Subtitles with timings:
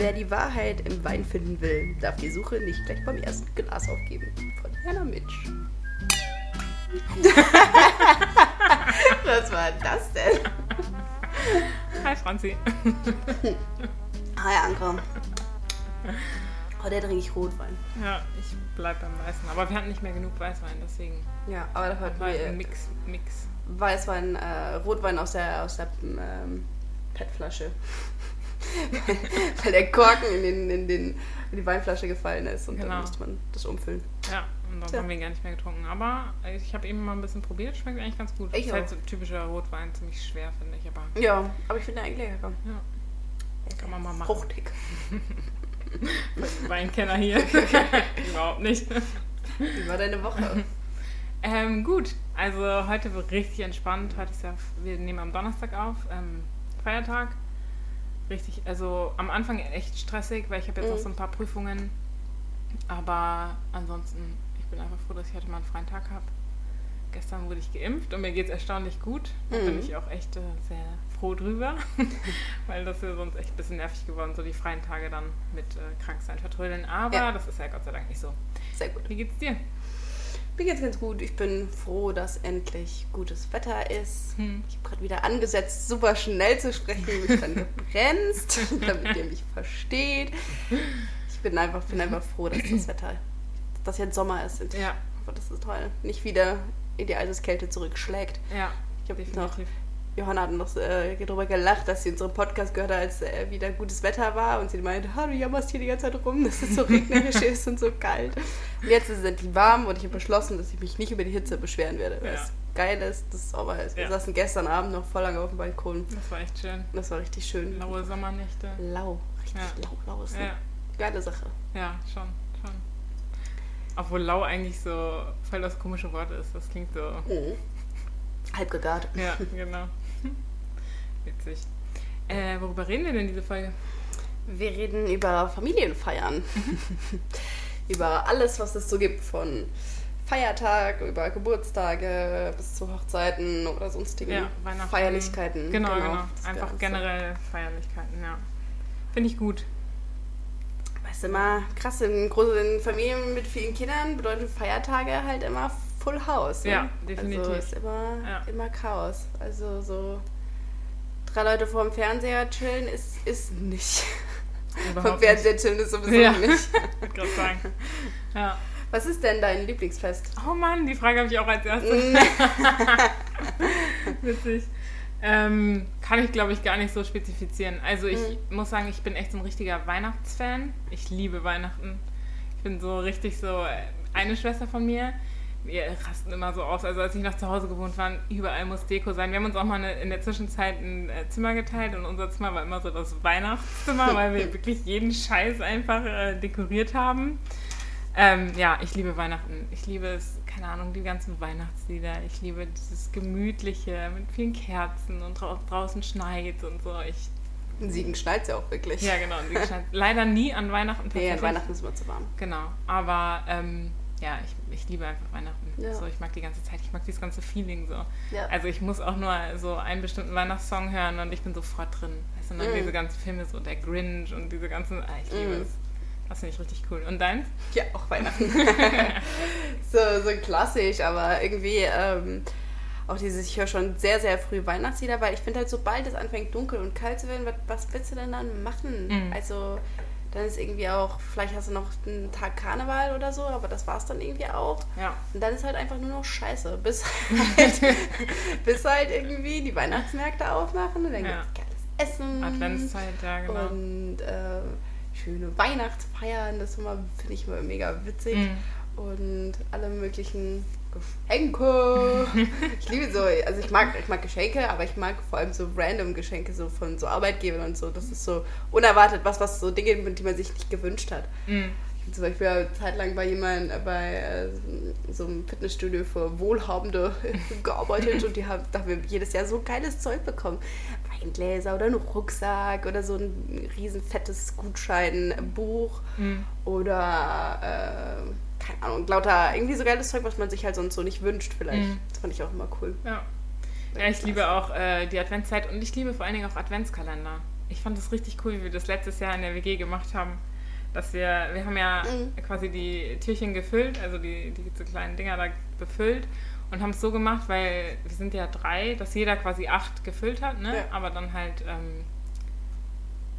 [0.00, 3.86] Wer die Wahrheit im Wein finden will, darf die Suche nicht gleich beim ersten Glas
[3.86, 4.32] aufgeben.
[4.62, 5.50] Von Jana Mitsch.
[9.26, 10.40] Was war das denn?
[12.02, 12.56] Hi Franzi.
[14.42, 15.02] Hi Anke.
[16.82, 17.76] Heute trinke ich Rotwein.
[18.02, 19.50] Ja, ich bleib beim Weißen.
[19.50, 22.88] Aber wir hatten nicht mehr genug Weißwein, deswegen Ja, aber da hört wir ein Mix.
[23.04, 23.48] Mix.
[23.66, 26.64] Weißwein, äh, Rotwein aus der, aus der ähm,
[27.12, 27.70] PET-Flasche.
[29.64, 31.08] Weil der Korken in, den, in, den,
[31.52, 33.00] in die Weinflasche gefallen ist und dann Genau.
[33.00, 34.02] musste man das umfüllen.
[34.30, 34.98] Ja, und dann Tja.
[35.00, 35.84] haben wir ihn gar nicht mehr getrunken.
[35.86, 38.54] Aber ich habe eben mal ein bisschen probiert, schmeckt eigentlich ganz gut.
[38.56, 38.90] Ich ist halt auch.
[38.90, 42.52] so typischer Rotwein, ziemlich schwer, finde ich, aber Ja, aber ich finde eigentlich lecker.
[42.66, 44.26] ja, kann man mal machen.
[44.26, 44.70] Fruchtig.
[46.68, 47.38] Weinkenner hier.
[48.30, 48.86] Überhaupt nicht.
[49.58, 50.64] Wie war deine Woche?
[51.42, 54.14] Ähm, gut, also heute wird richtig entspannt.
[54.16, 56.42] Heute ist ja, wir nehmen am Donnerstag auf, ähm,
[56.84, 57.28] Feiertag.
[58.30, 61.02] Richtig, also am Anfang echt stressig, weil ich habe jetzt noch Mhm.
[61.02, 61.90] so ein paar Prüfungen.
[62.88, 66.24] Aber ansonsten, ich bin einfach froh, dass ich heute mal einen freien Tag habe.
[67.12, 69.32] Gestern wurde ich geimpft und mir geht es erstaunlich gut.
[69.50, 69.80] Da bin Mhm.
[69.80, 70.84] ich auch echt äh, sehr
[71.18, 71.74] froh drüber,
[72.68, 75.64] weil das ist sonst echt ein bisschen nervig geworden, so die freien Tage dann mit
[75.74, 76.84] äh, Kranksein vertrödeln.
[76.84, 77.32] Aber Ja.
[77.32, 78.32] das ist ja Gott sei Dank nicht so.
[78.74, 79.08] Sehr gut.
[79.08, 79.56] Wie geht's dir?
[80.56, 81.22] Mir geht's ganz gut.
[81.22, 84.36] Ich bin froh, dass endlich gutes Wetter ist.
[84.36, 84.62] Hm.
[84.68, 89.42] Ich habe gerade wieder angesetzt, super schnell zu sprechen, mich dann gebremst, damit ihr mich
[89.54, 90.32] versteht.
[91.28, 93.14] Ich bin einfach, bin einfach froh, dass das Wetter,
[93.84, 94.60] dass jetzt Sommer ist.
[94.60, 95.90] Und Ja, Aber das ist toll.
[96.02, 96.58] Nicht wieder
[96.98, 98.38] in die Alterskälte zurückschlägt.
[98.54, 98.70] ja,
[99.04, 99.56] Ich habe noch.
[100.16, 103.70] Johanna hat noch äh, darüber gelacht, dass sie unseren Podcast gehört hat, als äh, wieder
[103.70, 104.60] gutes Wetter war.
[104.60, 107.36] Und sie meinte, ha, du jammerst hier die ganze Zeit rum, dass es so regnerisch
[107.42, 108.36] ist und so kalt.
[108.36, 111.24] Und jetzt ist es endlich warm und ich habe beschlossen, dass ich mich nicht über
[111.24, 112.18] die Hitze beschweren werde.
[112.20, 112.40] Weil Ja.
[112.42, 113.96] es geil ist, dass es Sommer ist.
[113.96, 114.10] Wir Ja.
[114.10, 116.04] saßen gestern Abend noch voll lange auf dem Balkon.
[116.12, 116.84] Das war echt schön.
[116.92, 117.78] Das war richtig schön.
[117.78, 118.68] Laue Sommernächte.
[118.78, 119.18] Lau.
[119.42, 119.88] Richtig Ja.
[120.06, 120.52] lau, lau ist eine Ja,
[120.98, 121.46] geile Sache.
[121.74, 122.28] ja, schon,
[122.60, 122.74] schon.
[123.96, 126.54] Obwohl lau eigentlich so voll das komische Wort ist.
[126.54, 127.00] Das klingt so.
[127.32, 127.54] Mhm.
[128.56, 129.06] Halb gegart.
[129.14, 129.84] Ja, genau.
[131.24, 131.58] Witzig.
[132.28, 133.72] Äh, worüber reden wir denn diese Folge?
[134.46, 136.42] Wir reden über Familienfeiern.
[137.88, 139.66] über alles, was es so gibt, von
[140.26, 144.48] Feiertag, über Geburtstage bis zu Hochzeiten oder sonstigen Ja.
[144.88, 145.72] Feierlichkeiten.
[145.72, 146.18] Genau, genau.
[146.36, 148.38] das Einfach generell Feierlichkeiten, ja.
[149.12, 149.64] Finde ich gut.
[151.04, 156.24] Weißt du, immer krass, in großen Familien mit vielen Kindern bedeuten Feiertage halt immer Full
[156.26, 156.64] House.
[156.64, 156.70] Ne?
[156.70, 157.40] Ja, definitiv.
[157.48, 158.42] Also ist immer, Ja.
[158.46, 159.26] immer Chaos.
[159.40, 160.20] Also so
[161.34, 164.04] drei Leute vor dem Fernseher chillen ist, ist nicht.
[164.94, 165.18] Vom.
[165.18, 166.32] Fernseher chillen ist sowieso Ja.
[166.32, 166.50] nicht.
[167.02, 167.60] Ich gerade sagen.
[168.34, 168.58] Ja.
[168.92, 170.32] Was ist denn dein Lieblingsfest?
[170.48, 172.12] Oh Mann, die Frage habe ich auch als erstes.
[172.12, 172.16] Mm.
[174.22, 174.64] Witzig.
[175.22, 177.78] Ähm, kann ich, glaube ich, gar nicht so spezifizieren.
[177.84, 178.56] Also ich Mhm.
[178.56, 180.72] muss sagen, ich bin echt so ein richtiger Weihnachtsfan.
[180.90, 181.98] Ich liebe Weihnachten.
[182.56, 183.82] Ich bin so richtig so äh,
[184.14, 185.12] eine Schwester von mir.
[185.64, 186.84] Wir rasten immer so aus.
[186.84, 189.30] Also als ich noch zu Hause gewohnt war, überall muss Deko sein.
[189.30, 192.30] Wir haben uns auch mal eine, in der Zwischenzeit ein äh, Zimmer geteilt und unser
[192.30, 197.38] Zimmer war immer so das Weihnachtszimmer, weil wir wirklich jeden Scheiß einfach äh, dekoriert haben.
[198.16, 199.68] Ähm, ja, ich liebe Weihnachten.
[199.70, 202.22] Ich liebe es, keine Ahnung, die ganzen Weihnachtslieder.
[202.26, 206.92] Ich liebe dieses Gemütliche mit vielen Kerzen und drau draußen schneit und so.
[207.08, 207.28] Ich,
[207.80, 209.00] In Siegen schneit ja auch wirklich.
[209.02, 209.36] ja, genau.
[209.92, 212.26] leider nie an Weihnachten Nee, an Weihnachten ist immer zu warm.
[212.36, 212.72] Genau.
[212.86, 215.72] Aber ähm, ja, ich, ich liebe einfach Weihnachten.
[215.78, 215.94] Ja.
[215.94, 217.94] So, ich mag die ganze Zeit, ich mag dieses ganze Feeling so.
[218.34, 218.46] Ja.
[218.50, 222.12] Also ich muss auch nur so einen bestimmten Weihnachtssong hören und ich bin sofort drin.
[222.38, 222.76] Weißt du, und dann Mm.
[222.76, 225.62] diese ganzen Filme, so der Grinch und diese ganzen, ah, ich liebe Mm.
[225.62, 225.68] es.
[226.28, 227.02] Das finde ich richtig cool.
[227.08, 227.46] Und deins?
[227.74, 228.44] Ja, auch Weihnachten.
[229.92, 232.42] so, so klassisch, aber irgendwie ähm,
[233.08, 236.14] auch dieses, ich höre schon sehr, sehr früh Weihnachtslieder, weil ich finde halt, sobald es
[236.14, 239.08] anfängt dunkel und kalt zu werden, was, was willst du denn dann machen?
[239.08, 239.32] Mhm.
[239.32, 239.80] Also
[240.32, 243.86] dann ist irgendwie auch, vielleicht hast du noch einen Tag Karneval oder so, aber das
[243.86, 244.78] war es dann irgendwie auch.
[244.98, 245.14] Ja.
[245.34, 247.04] Und dann ist halt einfach nur noch scheiße, bis
[247.56, 247.80] halt,
[248.64, 251.42] bis halt irgendwie die Weihnachtsmärkte aufmachen und dann Ja.
[251.52, 251.60] gibt's
[251.98, 252.44] geiles Essen.
[252.44, 253.66] Adventszeit, ja, genau.
[253.68, 254.60] Und äh,
[255.12, 256.94] schöne Weihnachtsfeiern, das finde
[257.30, 258.36] ich immer mega witzig.
[258.36, 258.56] Mhm.
[258.96, 262.26] Und alle möglichen Geschenke.
[262.80, 265.68] ich liebe so, also ich mag, ich mag Geschenke, aber ich mag vor allem so
[265.76, 267.90] random Geschenke so von so Arbeitgebern und so.
[267.90, 271.24] Das ist so unerwartet, was, was so Dinge, die man sich nicht gewünscht hat.
[271.46, 271.70] Mhm.
[272.12, 274.48] Zum Beispiel eine Zeit lang bei jemandem, äh, bei äh,
[275.12, 277.14] so einem Fitnessstudio für Wohlhabende
[277.62, 280.58] gearbeitet und die haben, da haben wir jedes Jahr so geiles Zeug bekommen.
[281.20, 286.44] Weingläser oder einen Rucksack oder so ein riesen fettes Gutscheinbuch Mhm.
[286.64, 287.60] oder
[288.26, 288.30] äh,
[288.60, 291.52] keine Ahnung, lauter irgendwie so geiles Zeug, was man sich halt sonst so nicht wünscht
[291.56, 291.88] vielleicht.
[291.88, 291.98] Mhm.
[292.10, 292.94] Das fand ich auch immer cool.
[293.04, 293.22] Ja.
[293.98, 297.40] Ja, ich liebe auch äh, die Adventszeit und ich liebe vor allen Dingen auch Adventskalender.
[297.68, 300.38] ich fand es richtig cool, wie wir das letztes Jahr in der WG gemacht haben.
[300.92, 302.34] Dass wir, wir haben ja Mhm.
[302.42, 305.46] quasi die Türchen gefüllt, also die, die so kleinen Dinger da
[305.78, 306.26] befüllt
[306.70, 310.42] und haben es so gemacht, weil wir sind ja drei, dass jeder quasi acht gefüllt
[310.42, 310.76] hat, ne?
[310.76, 310.84] Ja.
[310.92, 312.04] Aber dann halt ähm,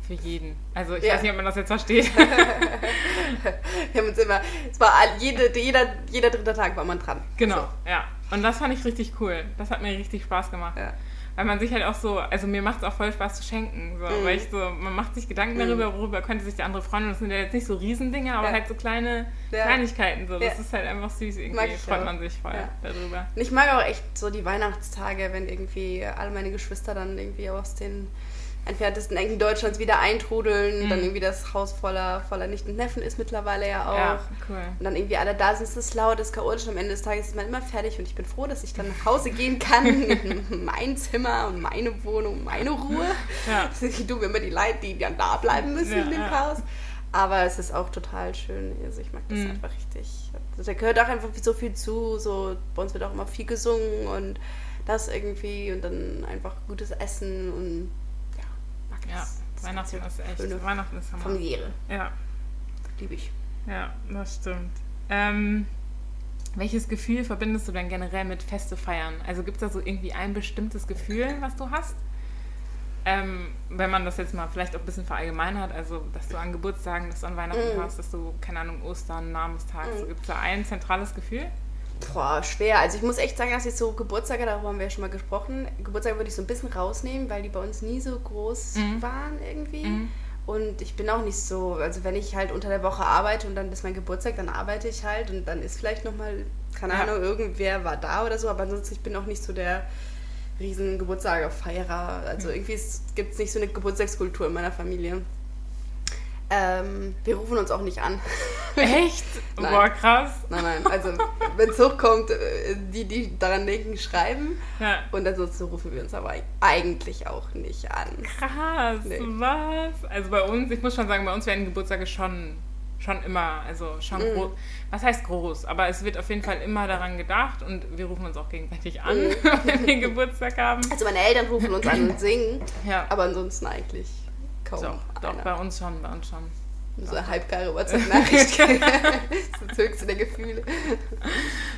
[0.05, 0.55] für jeden.
[0.73, 1.13] Also ich Ja.
[1.15, 2.11] weiß nicht, ob man das jetzt versteht.
[3.93, 7.21] Wir haben uns immer, es war jede, jeder, jeder dritte Tag war man dran.
[7.37, 8.03] Genau, ja.
[8.31, 9.43] Und das fand ich richtig cool.
[9.57, 10.77] Das hat mir richtig Spaß gemacht.
[10.77, 10.93] Ja.
[11.35, 13.97] Weil man sich halt auch so, also mir macht es auch voll Spaß zu schenken.
[13.99, 14.25] So, Mhm.
[14.25, 15.59] Weil ich so, man macht sich Gedanken Mhm.
[15.59, 17.03] darüber, worüber könnte sich der andere freuen.
[17.05, 18.53] Und das sind ja jetzt nicht so Riesendinge, aber Ja.
[18.53, 19.27] halt so kleine.
[19.49, 20.27] Kleinigkeiten.
[20.27, 20.39] So.
[20.39, 21.37] Das ist halt einfach süß.
[21.37, 22.05] Irgendwie freut auch.
[22.05, 22.53] man sich voll
[22.83, 23.27] darüber.
[23.33, 27.49] Und ich mag auch echt so die Weihnachtstage, wenn irgendwie alle meine Geschwister dann irgendwie
[27.49, 28.07] aus den
[28.65, 30.89] entferntesten Ecken Deutschlands wieder eintrudeln, Mhm.
[30.89, 33.97] dann irgendwie das Haus voller, voller Nichten und Neffen ist mittlerweile ja auch.
[33.97, 34.19] Ja,
[34.49, 34.61] cool.
[34.79, 36.67] Und dann irgendwie alle da sind, es ist laut, es ist chaotisch.
[36.67, 38.87] Am Ende des Tages ist man immer fertig und ich bin froh, dass ich dann
[38.87, 43.05] nach Hause gehen kann in mein Zimmer und meine Wohnung, meine Ruhe.
[43.47, 43.69] Ja.
[43.81, 46.29] Ich tue mir immer die Leid, die dann da bleiben müssen Ja, in dem ja.
[46.29, 46.57] Chaos.
[47.13, 48.73] Aber es ist auch total schön.
[48.85, 49.51] Also ich mag das Mhm.
[49.51, 50.07] einfach richtig.
[50.57, 52.17] Also da gehört auch einfach so viel zu.
[52.19, 54.39] So, bei uns wird auch immer viel gesungen und
[54.85, 57.91] das irgendwie und dann einfach gutes Essen und
[59.11, 59.19] ja,
[59.55, 59.63] das.
[59.63, 60.63] Weihnachten ist echt.
[60.63, 61.23] Weihnachten ist Hammer.
[61.23, 61.71] Familiäre.
[61.89, 62.11] Ja,
[62.99, 63.31] Liebe ich.
[63.67, 64.71] ja, das stimmt.
[65.09, 65.65] Ähm,
[66.55, 69.13] welches Gefühl verbindest du denn generell mit Feste feiern?
[69.25, 71.95] Also gibt es da so irgendwie ein bestimmtes Gefühl, was du hast?
[73.03, 76.51] Ähm, wenn man das jetzt mal vielleicht auch ein bisschen verallgemeinert, also dass du an
[76.51, 77.81] Geburtstagen, dass du an Weihnachten Mhm.
[77.81, 80.09] hast, dass du, keine Ahnung, Ostern, Namenstag, so Mhm.
[80.09, 81.47] gibt es da ein zentrales Gefühl?
[82.13, 82.79] Boah, schwer.
[82.79, 85.09] Also ich muss echt sagen, dass ich so Geburtstage, darüber haben wir ja schon mal
[85.09, 88.75] gesprochen, Geburtstage würde ich so ein bisschen rausnehmen, weil die bei uns nie so groß
[88.75, 89.01] Mhm.
[89.01, 89.85] waren irgendwie.
[89.85, 90.09] Mhm.
[90.47, 93.55] Und ich bin auch nicht so, also wenn ich halt unter der Woche arbeite und
[93.55, 97.01] dann ist mein Geburtstag, dann arbeite ich halt und dann ist vielleicht nochmal, keine Ja.
[97.03, 99.83] Ahnung, irgendwer war da oder so, aber ansonsten ich bin auch nicht so der
[100.59, 102.23] riesen Geburtstagsfeierer.
[102.27, 102.55] Also Mhm.
[102.55, 102.79] irgendwie
[103.15, 105.21] gibt es nicht so eine Geburtstagskultur in meiner Familie.
[106.53, 108.19] Ähm, wir rufen uns auch nicht an.
[108.75, 109.23] Echt?
[109.59, 109.71] Nein.
[109.73, 110.31] Boah, krass.
[110.49, 111.13] Nein, nein, also
[111.55, 114.59] wenn es hochkommt, äh, die, die daran denken, schreiben.
[114.79, 114.99] Ja.
[115.11, 118.07] Und ansonsten rufen wir uns aber eigentlich auch nicht an.
[118.37, 119.19] Krass, Nee.
[119.21, 120.09] was?
[120.09, 122.57] Also bei uns, ich muss schon sagen, bei uns werden Geburtstage schon,
[122.99, 124.33] schon immer, also schon Mhm.
[124.35, 124.51] groß.
[124.89, 125.65] Was heißt groß?
[125.65, 129.01] Aber es wird auf jeden Fall immer daran gedacht und wir rufen uns auch gegenseitig
[129.01, 129.33] an, Mhm.
[129.63, 130.81] wenn wir Geburtstag haben.
[130.91, 134.07] Also meine Eltern rufen uns an und singen, Ja, aber ansonsten eigentlich
[134.71, 135.43] kaum doch, doch, einer.
[135.43, 136.43] bei uns schon, bei uns schon.
[136.97, 138.59] So eine halbgare WhatsApp-Nachricht.
[138.59, 140.61] das ist das höchste der Gefühle.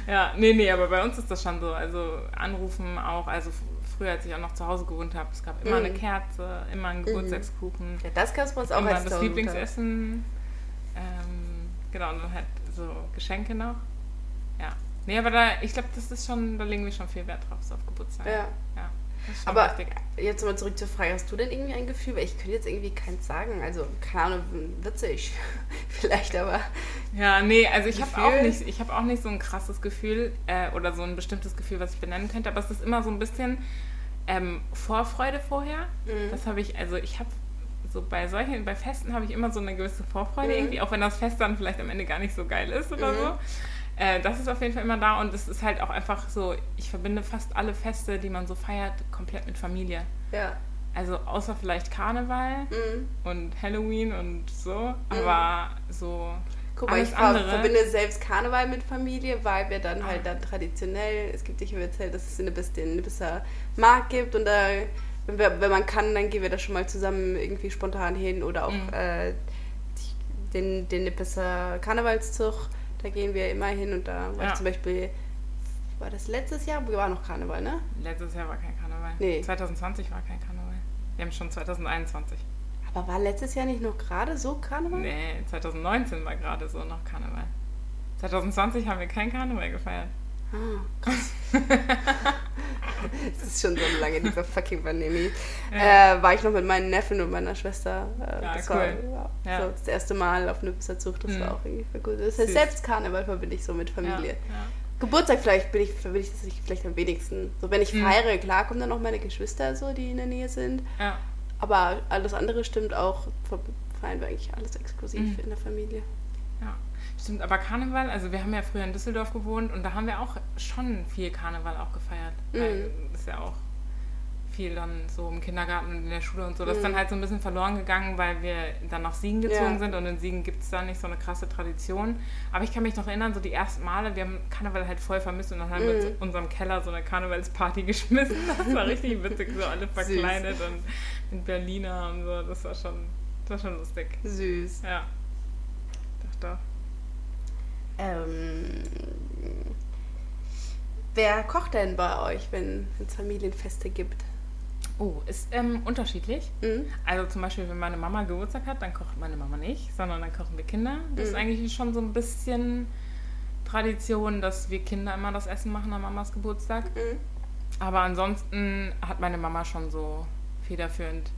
[0.07, 1.72] Ja, nee, nee, aber bei uns ist das schon so.
[1.74, 3.51] Also anrufen auch, also
[3.98, 5.86] früher, als ich auch noch zu Hause gewohnt habe, es gab immer Mhm.
[5.86, 8.00] eine Kerze, immer einen Geburtstagskuchen.
[8.04, 9.22] Ja, das gab es bei uns auch immer als das.
[9.22, 10.25] Lieblingsessen.
[10.95, 12.45] Ähm, genau, und dann halt
[12.75, 13.75] so Geschenke noch.
[14.60, 14.69] Ja.
[15.06, 17.60] Nee, aber da, ich glaube, das ist schon, da legen wir schon viel Wert drauf,
[17.62, 18.25] so auf Geburtstag.
[18.25, 18.48] Ja.
[18.75, 18.90] ja
[19.45, 19.87] Aber wichtig.
[20.17, 22.15] jetzt mal zurück zur Frage, hast du denn irgendwie ein Gefühl?
[22.15, 23.61] Weil ich könnte jetzt irgendwie keins sagen.
[23.63, 24.43] Also, keine Ahnung,
[24.81, 25.31] witzig.
[25.89, 26.59] Vielleicht, aber.
[27.15, 30.33] Ja, nee, also ich habe auch nicht, ich habe auch nicht so ein krasses Gefühl
[30.47, 33.09] äh, oder so ein bestimmtes Gefühl, was ich benennen könnte, aber es ist immer so
[33.09, 33.57] ein bisschen
[34.27, 35.87] ähm, Vorfreude vorher.
[36.05, 36.31] Mhm.
[36.31, 37.29] Das habe ich, also ich habe
[37.91, 40.53] so bei solchen, bei Festen habe ich immer so eine gewisse Vorfreude Mhm.
[40.59, 43.11] irgendwie, auch wenn das Fest dann vielleicht am Ende gar nicht so geil ist oder
[43.11, 43.17] Mhm.
[43.17, 43.37] so.
[43.95, 46.56] Äh, das ist auf jeden Fall immer da und es ist halt auch einfach so,
[46.78, 50.02] ich verbinde fast alle Feste, die man so feiert, komplett mit Familie.
[50.31, 50.56] Ja.
[50.95, 53.07] Also außer vielleicht Karneval Mhm.
[53.23, 56.33] und Halloween und so, aber so
[56.76, 57.47] Guck mal, ich andere.
[57.50, 61.83] verbinde selbst Karneval mit Familie, weil wir dann halt dann traditionell, es gibt, ich habe
[61.83, 63.44] erzählt, dass es in ein Nibisser
[63.76, 64.68] Markt gibt und da,
[65.28, 68.42] wenn, wir, wenn man kann, dann gehen wir da schon mal zusammen irgendwie spontan hin
[68.44, 68.90] oder auch Mhm.
[68.92, 69.33] äh,
[70.54, 72.54] den, den Nibisser Karnevalszug,
[73.04, 74.50] da gehen wir immer hin und da war Ja.
[74.50, 75.10] ich zum Beispiel,
[76.00, 76.86] war das letztes Jahr?
[76.92, 77.80] War noch Karneval, ne?
[78.02, 79.12] Letztes Jahr war kein Karneval.
[79.19, 79.42] Nee.
[79.42, 80.74] 2020 war kein Karneval.
[81.18, 82.40] Wir haben schon 2021.
[82.95, 85.00] Aber war letztes Jahr nicht noch gerade so Karneval?
[85.02, 87.44] Nee, 2019 war gerade so noch Karneval.
[88.19, 90.07] 2020 haben wir kein Karneval gefeiert.
[90.54, 91.31] Ah, krass.
[93.38, 95.30] Es ist schon so lange, dieser fucking Pandemie.
[95.74, 96.16] Ja.
[96.16, 98.07] Äh, war ich noch mit meinen Neffen und meiner Schwester.
[98.19, 98.76] Äh, Ja, das cool.
[98.76, 99.62] war ja.
[99.62, 101.40] So das erste Mal auf einem Zucht, das Mhm.
[101.42, 102.19] war auch irgendwie gut.
[102.19, 104.38] Das heißt, selbst Karneval verbinde ich so mit Familie.
[105.00, 107.52] Geburtstag vielleicht bin ich, verbinde ich das vielleicht am wenigsten.
[107.60, 108.04] So, wenn ich Mhm.
[108.06, 110.81] feiere, klar kommen dann auch meine Geschwister so, die in der Nähe sind.
[111.60, 113.28] Aber alles andere stimmt auch.
[114.02, 115.40] Feiern wir eigentlich alles exklusiv Mhm.
[115.44, 116.02] in der Familie.
[116.62, 116.76] Ja,
[117.22, 117.42] stimmt.
[117.42, 120.38] Aber Karneval, also wir haben ja früher in Düsseldorf gewohnt und da haben wir auch
[120.57, 122.33] schon viel Karneval auch gefeiert.
[122.52, 123.12] Weil Mhm.
[123.12, 123.54] das ist ja auch
[124.52, 126.64] viel dann so im Kindergarten und in der Schule und so.
[126.64, 126.90] Das ist Mhm.
[126.90, 128.54] dann halt so ein bisschen verloren gegangen, weil wir
[128.88, 129.80] dann nach Siegen gezogen Ja.
[129.80, 132.18] sind und in Siegen gibt es da nicht so eine krasse Tradition.
[132.52, 135.19] Aber ich kann mich noch erinnern, so die ersten Male, wir haben Karneval halt voll
[135.19, 136.07] vermisst und dann haben wir Mhm.
[136.07, 138.38] in unserem Keller so eine Karnevalsparty geschmissen.
[138.56, 140.83] Das war richtig witzig, so alle verkleidet und
[141.31, 142.44] in Berliner und so.
[142.44, 143.07] Das war schon,
[143.48, 144.07] das war schon lustig.
[144.24, 144.83] Süß.
[144.83, 145.02] Ja.
[146.44, 146.57] Doch.
[147.97, 148.83] Ähm,
[151.16, 154.23] wer kocht denn bei euch, wenn es Familienfeste gibt?
[155.00, 156.52] Oh, ist ähm, unterschiedlich.
[156.62, 156.85] Mhm.
[157.06, 160.31] Also zum Beispiel, wenn meine Mama Geburtstag hat, dann kocht meine Mama nicht, sondern dann
[160.33, 160.97] kochen wir Kinder.
[161.16, 161.40] Das ist Mhm.
[161.40, 162.88] eigentlich schon so ein bisschen
[163.66, 166.85] Tradition, dass wir Kinder immer das Essen machen an Mamas Geburtstag.
[166.95, 167.18] Mhm.
[167.80, 170.28] Aber ansonsten hat meine Mama schon so
[170.68, 171.31] federführend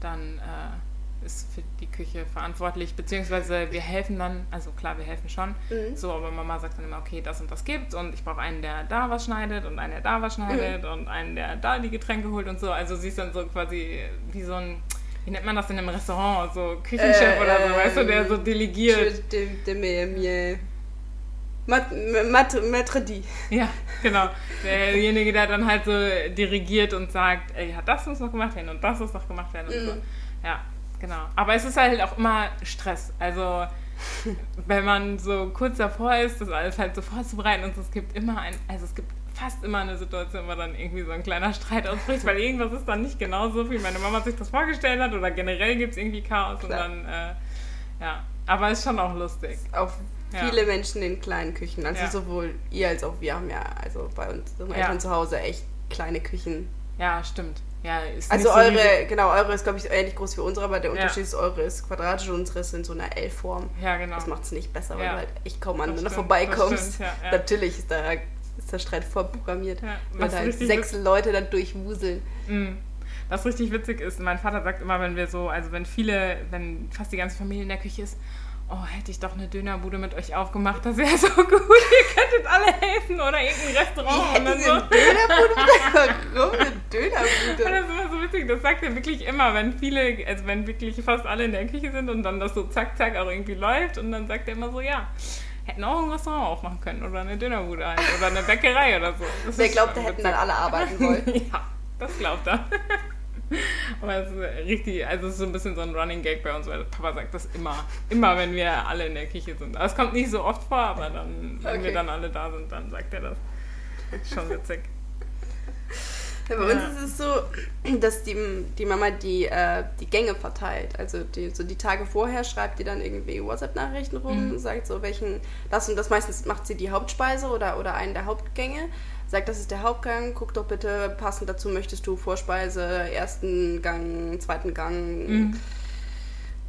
[0.00, 0.87] dann äh,
[1.24, 5.96] ist für die Küche verantwortlich, beziehungsweise wir helfen dann, also klar, wir helfen schon, Mhm.
[5.96, 8.62] so, aber Mama sagt dann immer, okay, das und das gibt's und ich brauche einen,
[8.62, 11.90] der da was schneidet und einen, der da was schneidet und einen, der da die
[11.90, 12.70] Getränke holt und so.
[12.70, 14.00] Also sie ist dann so quasi
[14.32, 14.82] wie so ein,
[15.24, 18.20] wie nennt man das in einem Restaurant, so Küchenchef Äh, oder so, weißt du, der
[18.22, 19.32] ähm, so delegiert.
[19.32, 20.58] De, de, de, de,
[21.66, 21.92] Mat,
[22.30, 23.22] mat, Maître D.
[23.50, 23.68] Ja,
[24.02, 24.30] genau.
[24.64, 25.92] Derjenige, der dann halt so
[26.34, 29.52] dirigiert und sagt, ey, ja, das muss noch gemacht werden und das muss noch gemacht
[29.52, 29.94] werden und so.
[29.96, 30.02] Mhm.
[30.42, 30.60] Ja,
[31.00, 31.22] genau.
[31.36, 33.12] Aber es ist halt auch immer Stress.
[33.18, 33.66] Also,
[34.66, 38.16] wenn man so kurz davor ist, das alles halt so vorzubereiten und so, es gibt
[38.16, 41.52] immer ein, also es gibt fast immer eine Situation, wo dann irgendwie so ein kleiner
[41.54, 45.00] Streit ausbricht, weil irgendwas ist dann nicht genau so, wie meine Mama sich das vorgestellt
[45.00, 46.86] hat oder generell gibt es irgendwie Chaos Klar.
[46.90, 47.34] und dann, äh,
[48.00, 48.22] ja.
[48.46, 49.58] Aber es ist schon auch lustig.
[49.72, 49.92] Auch
[50.32, 50.40] Ja.
[50.46, 51.86] viele Menschen in kleinen Küchen.
[51.86, 52.10] Also Ja.
[52.10, 54.66] sowohl ihr als auch wir haben ja, also bei uns Ja.
[54.74, 56.68] Eltern zu Hause echt kleine Küchen.
[56.98, 57.62] Ja, stimmt.
[57.88, 59.08] Ja, ist Also so eure, riesig.
[59.08, 60.96] genau, eure ist glaube ich ähnlich groß wie unsere, aber der Ja.
[60.96, 63.70] Unterschied ist, eure ist quadratisch und unsere ist in so einer L-Form.
[63.82, 64.16] Ja, genau.
[64.16, 65.12] Das macht es nicht besser, weil Ja.
[65.12, 66.94] du halt echt kaum aneinander vorbeikommst.
[66.96, 67.38] stimmt, ja, ja.
[67.38, 68.12] Natürlich ist, da,
[68.58, 72.22] ist der Streit vorprogrammiert, Ja, weil da halt sechs Leute dann durchwuseln.
[72.46, 72.76] Mm.
[73.30, 76.88] Was richtig witzig ist, mein Vater sagt immer, wenn wir so, also wenn viele, wenn
[76.90, 78.16] fast die ganze Familie in der Küche ist,
[78.70, 82.46] oh, hätte ich doch eine Dönerbude mit euch aufgemacht, das wäre so gut, ihr könntet
[82.46, 84.38] alle helfen oder irgendein Restaurant.
[84.38, 84.72] Und dann Hätten so.
[84.72, 85.54] eine Dönerbude?
[86.34, 87.56] Warum eine Und Dönerbude?
[87.58, 91.02] das ist immer so witzig, das sagt er wirklich immer, wenn viele, also wenn wirklich
[91.02, 93.98] fast alle in der Küche sind und dann das so zack, zack auch irgendwie läuft
[93.98, 95.08] und dann sagt er immer so, ja,
[95.64, 99.24] hätten auch ein Restaurant aufmachen können oder eine Dönerbude halt oder eine Bäckerei oder so.
[99.46, 101.22] Das Wer glaubt, da hätten dann alle arbeiten wollen?
[101.52, 101.60] ja,
[101.98, 102.64] das glaubt er.
[104.02, 106.54] Aber es ist richtig, also es ist so ein bisschen so ein Running Gag bei
[106.54, 109.76] uns, weil Papa sagt das immer, immer wenn wir alle in der Küche sind.
[109.76, 111.92] Aber es kommt nicht so oft vor, aber dann, wenn wir Okay.
[111.92, 113.36] dann alle da sind, dann sagt er das.
[114.32, 114.80] Schon witzig.
[116.48, 116.74] Ja, bei Ja.
[116.88, 117.42] uns ist es so,
[118.00, 118.34] dass die,
[118.78, 120.98] die Mama die, äh, die Gänge verteilt.
[120.98, 124.58] Also die, so die Tage vorher schreibt die dann irgendwie WhatsApp-Nachrichten rum, Mhm.
[124.58, 125.40] sagt so, welchen,
[125.70, 128.88] das und das meistens macht sie die Hauptspeise oder, oder einen der Hauptgänge.
[129.28, 134.40] Sagt, das ist der Hauptgang, guck doch bitte, passend dazu möchtest du Vorspeise, ersten Gang,
[134.40, 135.54] zweiten Gang, Mhm.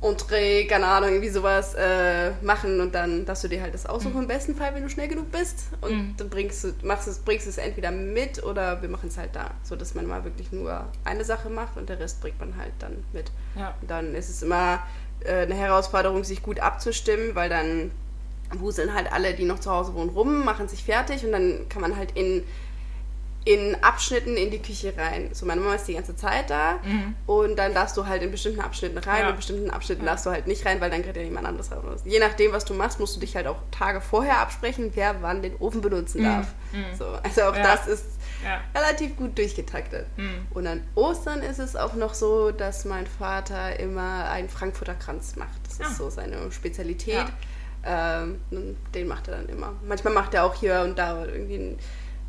[0.01, 4.15] Entree, keine Ahnung, irgendwie sowas äh, machen und dann darfst du dir halt das aussuchen
[4.15, 4.21] Mhm.
[4.21, 5.63] im besten Fall, wenn du schnell genug bist.
[5.81, 6.13] Und Mhm.
[6.15, 9.51] dann bringst du, machst es, bringst es entweder mit oder wir machen es halt da.
[9.63, 12.71] So dass man mal wirklich nur eine Sache macht und der Rest bringt man halt
[12.79, 13.29] dann mit.
[13.57, 13.73] Ja.
[13.81, 14.79] Und dann ist es immer
[15.25, 17.91] äh, eine Herausforderung, sich gut abzustimmen, weil dann
[18.55, 21.81] wuseln halt alle, die noch zu Hause wohnen, rum, machen sich fertig und dann kann
[21.81, 22.43] man halt in,
[23.45, 25.29] in Abschnitten in die Küche rein.
[25.33, 27.15] So, meine Mama ist die ganze Zeit da Mhm.
[27.25, 29.23] und dann darfst du halt in bestimmten Abschnitten rein Ja.
[29.25, 30.11] und in bestimmten Abschnitten Ja.
[30.11, 31.79] darfst du halt nicht rein, weil dann kriegt ja niemand anderes rein.
[32.05, 35.41] Je nachdem, was du machst, musst du dich halt auch Tage vorher absprechen, wer wann
[35.41, 36.25] den Ofen benutzen Mhm.
[36.25, 36.47] darf.
[36.73, 36.97] Mhm.
[36.97, 37.63] So, also auch Ja.
[37.63, 38.05] das ist
[38.75, 40.05] relativ gut durchgetaktet.
[40.17, 40.47] Mhm.
[40.51, 45.35] Und an Ostern ist es auch noch so, dass mein Vater immer einen Frankfurter Kranz
[45.37, 45.59] macht.
[45.65, 45.95] Das ist Ah.
[45.97, 47.25] so seine Spezialität.
[47.85, 48.39] Ähm,
[48.93, 49.73] den macht er dann immer.
[49.87, 51.79] Manchmal macht er auch hier und da irgendwie einen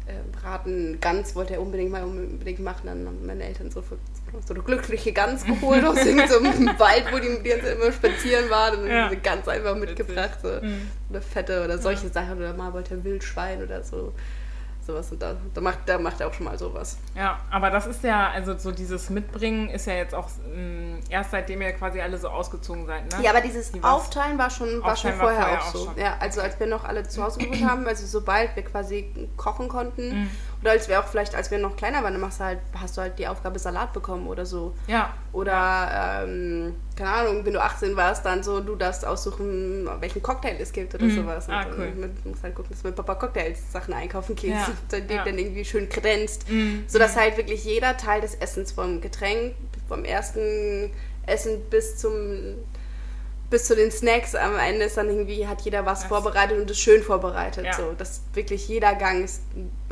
[0.07, 2.83] äh, Braten Gans, wollte er unbedingt mal unbedingt machen.
[2.85, 3.97] Dann haben meine Eltern so, für,
[4.47, 8.77] so eine glückliche Gans geholt aus irgendeinem Wald, wo die, die immer spazieren waren.
[8.81, 9.09] Und dann Ja.
[9.09, 10.39] diese Gans einfach mitgebracht.
[10.43, 10.49] So.
[10.63, 10.89] Mhm.
[11.11, 12.39] Oder Fette oder solche Sachen.
[12.39, 14.13] Oder mal wollte er Wildschwein oder so.
[14.91, 15.13] Sowas.
[15.13, 16.99] Und da, da, macht, da macht er auch schon mal sowas.
[17.15, 21.31] Ja, aber das ist ja, also so dieses Mitbringen ist ja jetzt auch mh, erst
[21.31, 23.23] seitdem ihr quasi alle so ausgezogen seid, ne?
[23.25, 25.73] Ja, aber dieses Die Aufteilen war schon, war schon Aufteilen war vorher, vorher auch auch
[25.73, 25.85] so.
[25.87, 25.99] schon.
[25.99, 29.69] Ja, also als wir noch alle zu Hause gewohnt haben, also sobald wir quasi kochen
[29.69, 30.31] konnten, Mhm.
[30.63, 32.97] Oder als wir auch vielleicht, als wir noch kleiner waren, dann machst du halt, hast
[32.97, 34.75] du halt die Aufgabe Salat bekommen oder so.
[34.87, 35.15] Ja.
[35.33, 40.57] Oder, ähm, keine Ahnung, wenn du 18 warst, dann so, du darfst aussuchen, welchen Cocktail
[40.61, 41.17] es gibt oder Mhm.
[41.17, 41.49] sowas.
[41.49, 41.91] Und Ah, dann cool.
[41.97, 45.17] mit- musst halt gucken, dass du mit Papa Cocktails Sachen einkaufen gehst, Ja, und den
[45.17, 45.25] ja.
[45.25, 46.49] dann irgendwie schön kredenzt.
[46.51, 46.85] Mhm.
[46.87, 49.55] Sodass halt wirklich jeder Teil des Essens vom Getränk,
[49.89, 50.91] vom ersten
[51.27, 52.13] Essen bis zum
[53.51, 56.71] bis zu den Snacks am Ende ist dann irgendwie, hat jeder was Das- vorbereitet und
[56.71, 57.65] ist schön vorbereitet.
[57.67, 57.73] Ja.
[57.73, 59.43] So, dass wirklich jeder Gang ist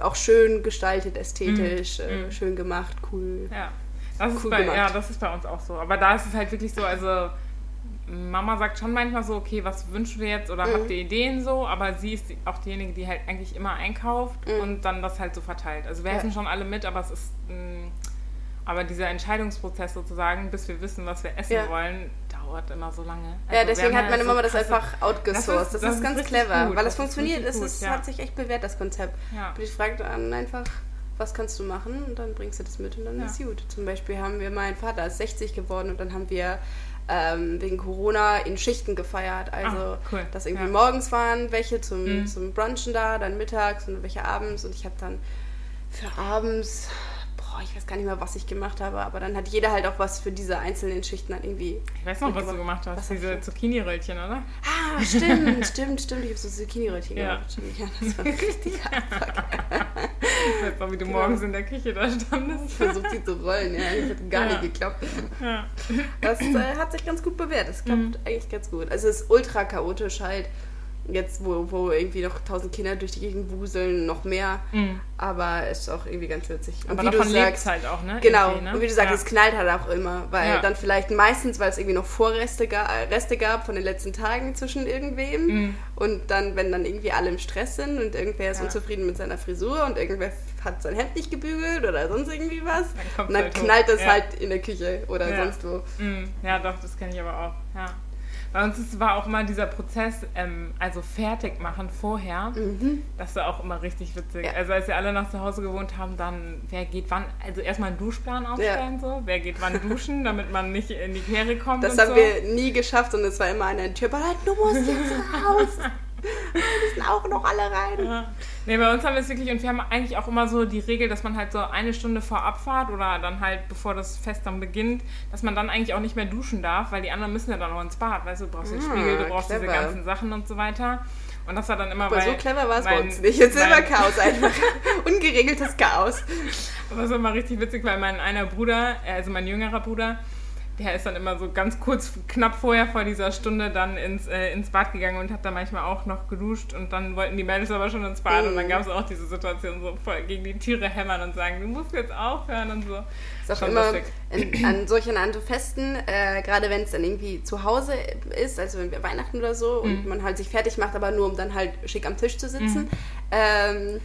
[0.00, 2.30] auch schön gestaltet, ästhetisch, äh, Mhm.
[2.30, 3.48] schön gemacht, cool.
[3.52, 3.70] Ja.
[4.18, 4.76] Das ist Cool bei, gemacht.
[4.76, 5.74] ja, das ist bei uns auch so.
[5.74, 7.30] Aber da ist es halt wirklich so, also
[8.06, 10.72] Mama sagt schon manchmal so, okay, was wünschen wir jetzt oder Mhm.
[10.74, 14.60] habt ihr Ideen so, aber sie ist auch diejenige, die halt eigentlich immer einkauft Mhm.
[14.60, 15.86] und dann das halt so verteilt.
[15.86, 16.16] Also wir Ja.
[16.18, 17.90] essen schon alle mit, aber es ist mh,
[18.64, 21.68] aber dieser Entscheidungsprozess sozusagen, bis wir wissen, was wir essen Ja.
[21.68, 22.10] wollen,
[22.48, 23.38] dauert immer so lange.
[23.50, 25.48] Ja, Also deswegen wir hat meine so Mama das krasse- einfach outgesourced.
[25.48, 26.76] Das ist, Das ist- das ist ganz clever, gut.
[26.76, 27.44] weil das Das funktioniert.
[27.44, 27.90] Es ist, ja.
[27.90, 29.14] hat sich echt bewährt, das Konzept.
[29.34, 29.50] Ja.
[29.56, 30.64] Und ich frage dann einfach,
[31.18, 32.02] was kannst du machen?
[32.04, 33.26] Und dann bringst du das mit und dann Ja.
[33.26, 33.62] ist gut.
[33.68, 36.58] Zum Beispiel haben wir, mein Vater ist 60 geworden und dann haben wir
[37.10, 39.50] ähm, wegen Corona in Schichten gefeiert.
[39.54, 40.26] Also, Ah, cool.
[40.30, 40.70] dass irgendwie Ja.
[40.72, 42.26] morgens waren welche zum, Mhm.
[42.26, 44.66] zum Brunchen da, dann mittags und welche abends.
[44.66, 45.18] Und ich habe dann
[45.90, 46.88] für abends,
[47.50, 49.86] boah, ich weiß gar nicht mehr, was ich gemacht habe, aber dann hat jeder halt
[49.86, 52.84] auch was für diese einzelnen Schichten dann irgendwie Ich weiß noch, was du mitgemacht.
[52.84, 53.10] gemacht hast.
[53.10, 54.42] Was Diese ich- Zucchini-Röllchen, oder?
[54.62, 56.24] Ah, stimmt, stimmt, stimmt.
[56.24, 57.34] Ich habe so Zucchini-Röllchen Ja.
[57.36, 57.52] gemacht.
[57.52, 58.74] Stimmt, ja, das war richtig
[60.60, 61.18] Ich weiß noch, wie du Genau.
[61.18, 62.64] morgens in der Küche da standest.
[62.68, 63.80] Ich versucht, die zu rollen, ja.
[64.00, 64.48] Das hat gar Ja.
[64.48, 65.04] nicht geklappt.
[65.40, 65.66] Ja.
[66.20, 67.68] Das äh, hat sich ganz gut bewährt.
[67.68, 68.14] Das klappt Mhm.
[68.24, 68.90] eigentlich ganz gut.
[68.90, 70.46] Also es ist ultra chaotisch halt.
[71.10, 74.60] Jetzt, wo, wo irgendwie noch tausend Kinder durch die Gegend wuseln, noch mehr.
[74.72, 75.00] Mhm.
[75.16, 76.74] Aber es ist auch irgendwie ganz witzig.
[76.84, 78.18] Und Aber wie du davon lebt sagst, halt auch, ne?
[78.22, 78.74] Genau, ne?
[78.74, 79.14] und wie du sagst, ja.
[79.16, 80.60] es knallt halt auch immer, weil Ja.
[80.60, 84.54] dann vielleicht meistens, weil es irgendwie noch Vorreste ga Reste gab von den letzten Tagen
[84.54, 85.74] zwischen irgendwem Mhm.
[85.96, 88.64] und dann, wenn dann irgendwie alle im Stress sind und irgendwer ist Ja.
[88.64, 90.30] unzufrieden mit seiner Frisur und irgendwer
[90.62, 92.84] hat sein Hemd nicht gebügelt oder sonst irgendwie was
[93.16, 93.64] Dann und dann halt hoch.
[93.64, 94.12] knallt es Ja.
[94.12, 95.82] halt in der Küche oder sonst wo.
[96.02, 97.52] Mm, Ja, doch, das kenne ich aber auch.
[97.74, 97.86] Ja.
[98.52, 102.52] Bei uns ist, war auch immer dieser Prozess, ähm, also fertig machen vorher.
[103.16, 104.42] Das war auch immer richtig witzig.
[104.42, 104.44] Mhm.
[104.46, 104.52] Ja.
[104.52, 107.90] Also als wir alle noch zu Hause gewohnt haben, dann wer geht wann, also erstmal
[107.90, 111.84] einen Duschplan aufstellen so, wer geht wann duschen, damit man nicht in die Quere kommt
[111.84, 112.16] Das haben so.
[112.16, 115.12] wir nie geschafft und es war immer an der Tür, aber du musst jetzt
[115.44, 115.78] raus.
[116.52, 116.62] Wir
[116.96, 118.04] müssen auch noch alle rein.
[118.04, 118.24] Ja.
[118.66, 120.80] Nee, bei uns haben wir es wirklich, und wir haben eigentlich auch immer so die
[120.80, 124.42] Regel, dass man halt so eine Stunde vor Abfahrt oder dann halt bevor das Fest
[124.44, 127.50] dann beginnt, dass man dann eigentlich auch nicht mehr duschen darf, weil die anderen müssen
[127.50, 129.60] ja dann noch ins Bad, weißt du, du brauchst den Ah, Spiegel, du brauchst diese
[129.60, 129.72] clever.
[129.72, 131.04] ganzen Sachen und so weiter.
[131.46, 133.38] Und das war dann immer Aber so clever war es bei uns nicht.
[133.38, 134.50] Jetzt ist immer mein- Chaos einfach.
[135.06, 136.22] Ungeregeltes Chaos.
[136.90, 140.18] Aber das war immer richtig witzig, weil mein einer Bruder, äh, also mein jüngerer Bruder,
[140.78, 144.52] der ist dann immer so ganz kurz, knapp vorher vor dieser Stunde dann ins, äh,
[144.52, 147.70] ins Bad gegangen und hat dann manchmal auch noch geduscht und dann wollten die Mädels
[147.70, 148.70] aber schon ins Bad und dann Mhm.
[148.70, 151.92] gab es auch diese Situation so voll gegen die Türe hämmern und sagen, du musst
[151.92, 152.96] jetzt aufhören und so.
[153.42, 153.92] Ist auch Schon immer
[154.30, 157.94] in, an solchen anderen Festen, äh, gerade wenn es dann irgendwie zu Hause
[158.40, 160.08] ist, also wenn wir Weihnachten oder so und Mhm.
[160.08, 162.88] man halt sich fertig macht, aber nur um dann halt schick am Tisch zu sitzen,
[163.30, 164.00] ähm,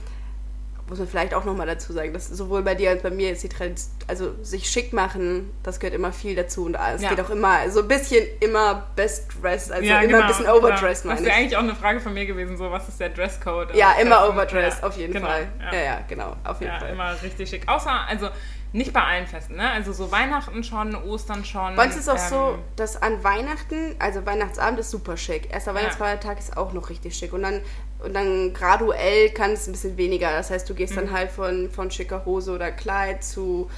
[0.94, 3.42] muss man vielleicht auch nochmal dazu sagen, dass sowohl bei dir als bei mir ist
[3.42, 7.10] die Tradition, also sich schick machen, das gehört immer viel dazu und es Ja.
[7.10, 10.48] geht auch immer so ein bisschen immer best dressed, also ja, immer genau, ein bisschen
[10.48, 11.16] overdressed, genau.
[11.16, 11.34] Das meine wäre ich.
[11.42, 13.74] eigentlich auch eine Frage von mir gewesen, so was ist der Dresscode?
[13.76, 15.48] Ja, auf immer overdressed, Ja, auf jeden genau, Fall.
[15.60, 15.74] Ja.
[15.74, 15.84] Ja.
[15.84, 16.90] ja, genau, auf jeden Ja, Fall.
[16.92, 17.68] immer richtig schick.
[17.68, 18.30] Außer, also
[18.74, 19.70] nicht bei allen Festen, ne?
[19.72, 21.76] Also so Weihnachten schon, Ostern schon.
[21.76, 25.50] Bei uns ist auch so, ähm, dass an Weihnachten, also Weihnachtsabend ist super schick.
[25.54, 25.78] Erster Ja.
[25.78, 27.34] Weihnachtsfeiertag ist auch noch richtig schick.
[27.34, 27.62] Und dann,
[28.04, 30.32] und dann graduell kann es ein bisschen weniger.
[30.32, 30.78] Das heißt, du Mhm.
[30.78, 33.70] gehst dann halt von, von schicker Hose oder Kleid zu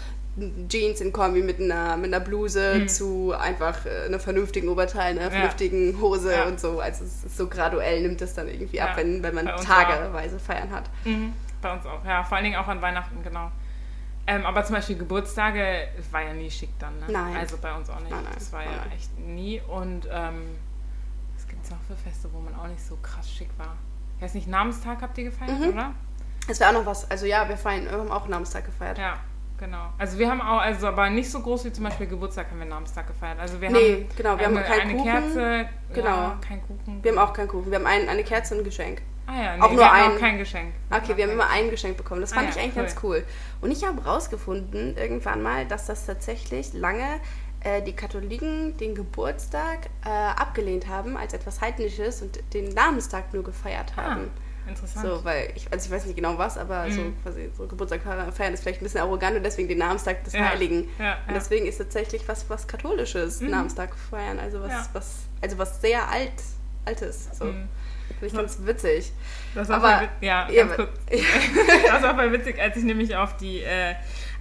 [0.67, 5.19] Jeans in Kombi mit einer, mit einer Bluse zu einfach äh, einer vernünftigen Oberteil, einer
[5.19, 5.23] Mhm.
[5.25, 5.29] Ja.
[5.31, 6.43] vernünftigen Hose Ja.
[6.45, 6.79] und so.
[6.81, 10.37] Also es ist so graduell nimmt es dann irgendwie ab, Ja, wenn, wenn man tageweise
[10.39, 10.89] feiern hat.
[11.05, 11.31] Mhm,
[11.61, 12.23] bei uns auch, ja.
[12.23, 13.49] Vor allen Dingen auch an Weihnachten, genau.
[14.27, 17.05] Ähm, aber zum Beispiel Geburtstage war ja nie schick dann, ne?
[17.09, 17.37] Nein.
[17.37, 18.09] Also bei uns auch nicht.
[18.11, 19.61] Nein, nein, das war nein, ja echt nie.
[19.61, 20.55] Und ähm,
[21.35, 23.75] was gibt es noch für Feste, wo man auch nicht so krass schick war?
[24.17, 25.69] Ich weiß nicht, Namenstag habt ihr gefeiert, Mhm.
[25.69, 25.91] oder?
[26.47, 28.97] Es wäre auch noch was, also ja, wir feiern, wir haben auch Namenstag gefeiert.
[28.97, 29.15] Ja,
[29.59, 29.89] genau.
[29.97, 32.65] Also wir haben auch, also aber nicht so groß wie zum Beispiel Geburtstag haben wir
[32.67, 33.39] Namenstag gefeiert.
[33.39, 35.03] Also wir Nee, haben genau, wir haben eine, keinen eine Kuchen.
[35.11, 36.07] Kerze, Genau.
[36.07, 37.03] ja, kein Kuchen.
[37.03, 39.01] Wir haben auch keinen Kuchen, wir haben ein, eine Kerze und ein Geschenk.
[39.27, 40.73] Ah ja, nee, auch nur wir haben ein- auch kein Geschenk.
[40.91, 42.21] Okay, wir haben immer ein Geschenk bekommen.
[42.21, 42.83] Das Ah fand ja, ich eigentlich cool.
[42.83, 43.23] ganz cool.
[43.61, 47.05] Und ich habe rausgefunden irgendwann mal, dass das tatsächlich lange
[47.61, 53.43] äh, die Katholiken den Geburtstag äh, abgelehnt haben als etwas Heidnisches und den Namenstag nur
[53.43, 54.29] gefeiert Ah, haben.
[54.67, 55.05] interessant.
[55.05, 57.15] So, weil ich, also ich weiß nicht genau was, aber so Mhm.
[57.23, 58.01] quasi so Geburtstag
[58.35, 60.89] feiern ist vielleicht ein bisschen arrogant und deswegen den Namenstag des Ja, Heiligen.
[60.99, 61.33] ja, Und ja.
[61.33, 63.49] deswegen ist tatsächlich was was katholisches Mhm.
[63.49, 66.33] Namenstag feiern, also was was also was sehr alt
[66.85, 67.29] altes.
[67.33, 67.45] So.
[67.45, 67.67] Mhm.
[68.07, 69.11] Finde ich ganz witzig.
[69.53, 70.89] Das war Aber- voll ja, Ja, ganz kurz.
[71.91, 73.95] das war voll witzig, als ich nämlich auf die, äh,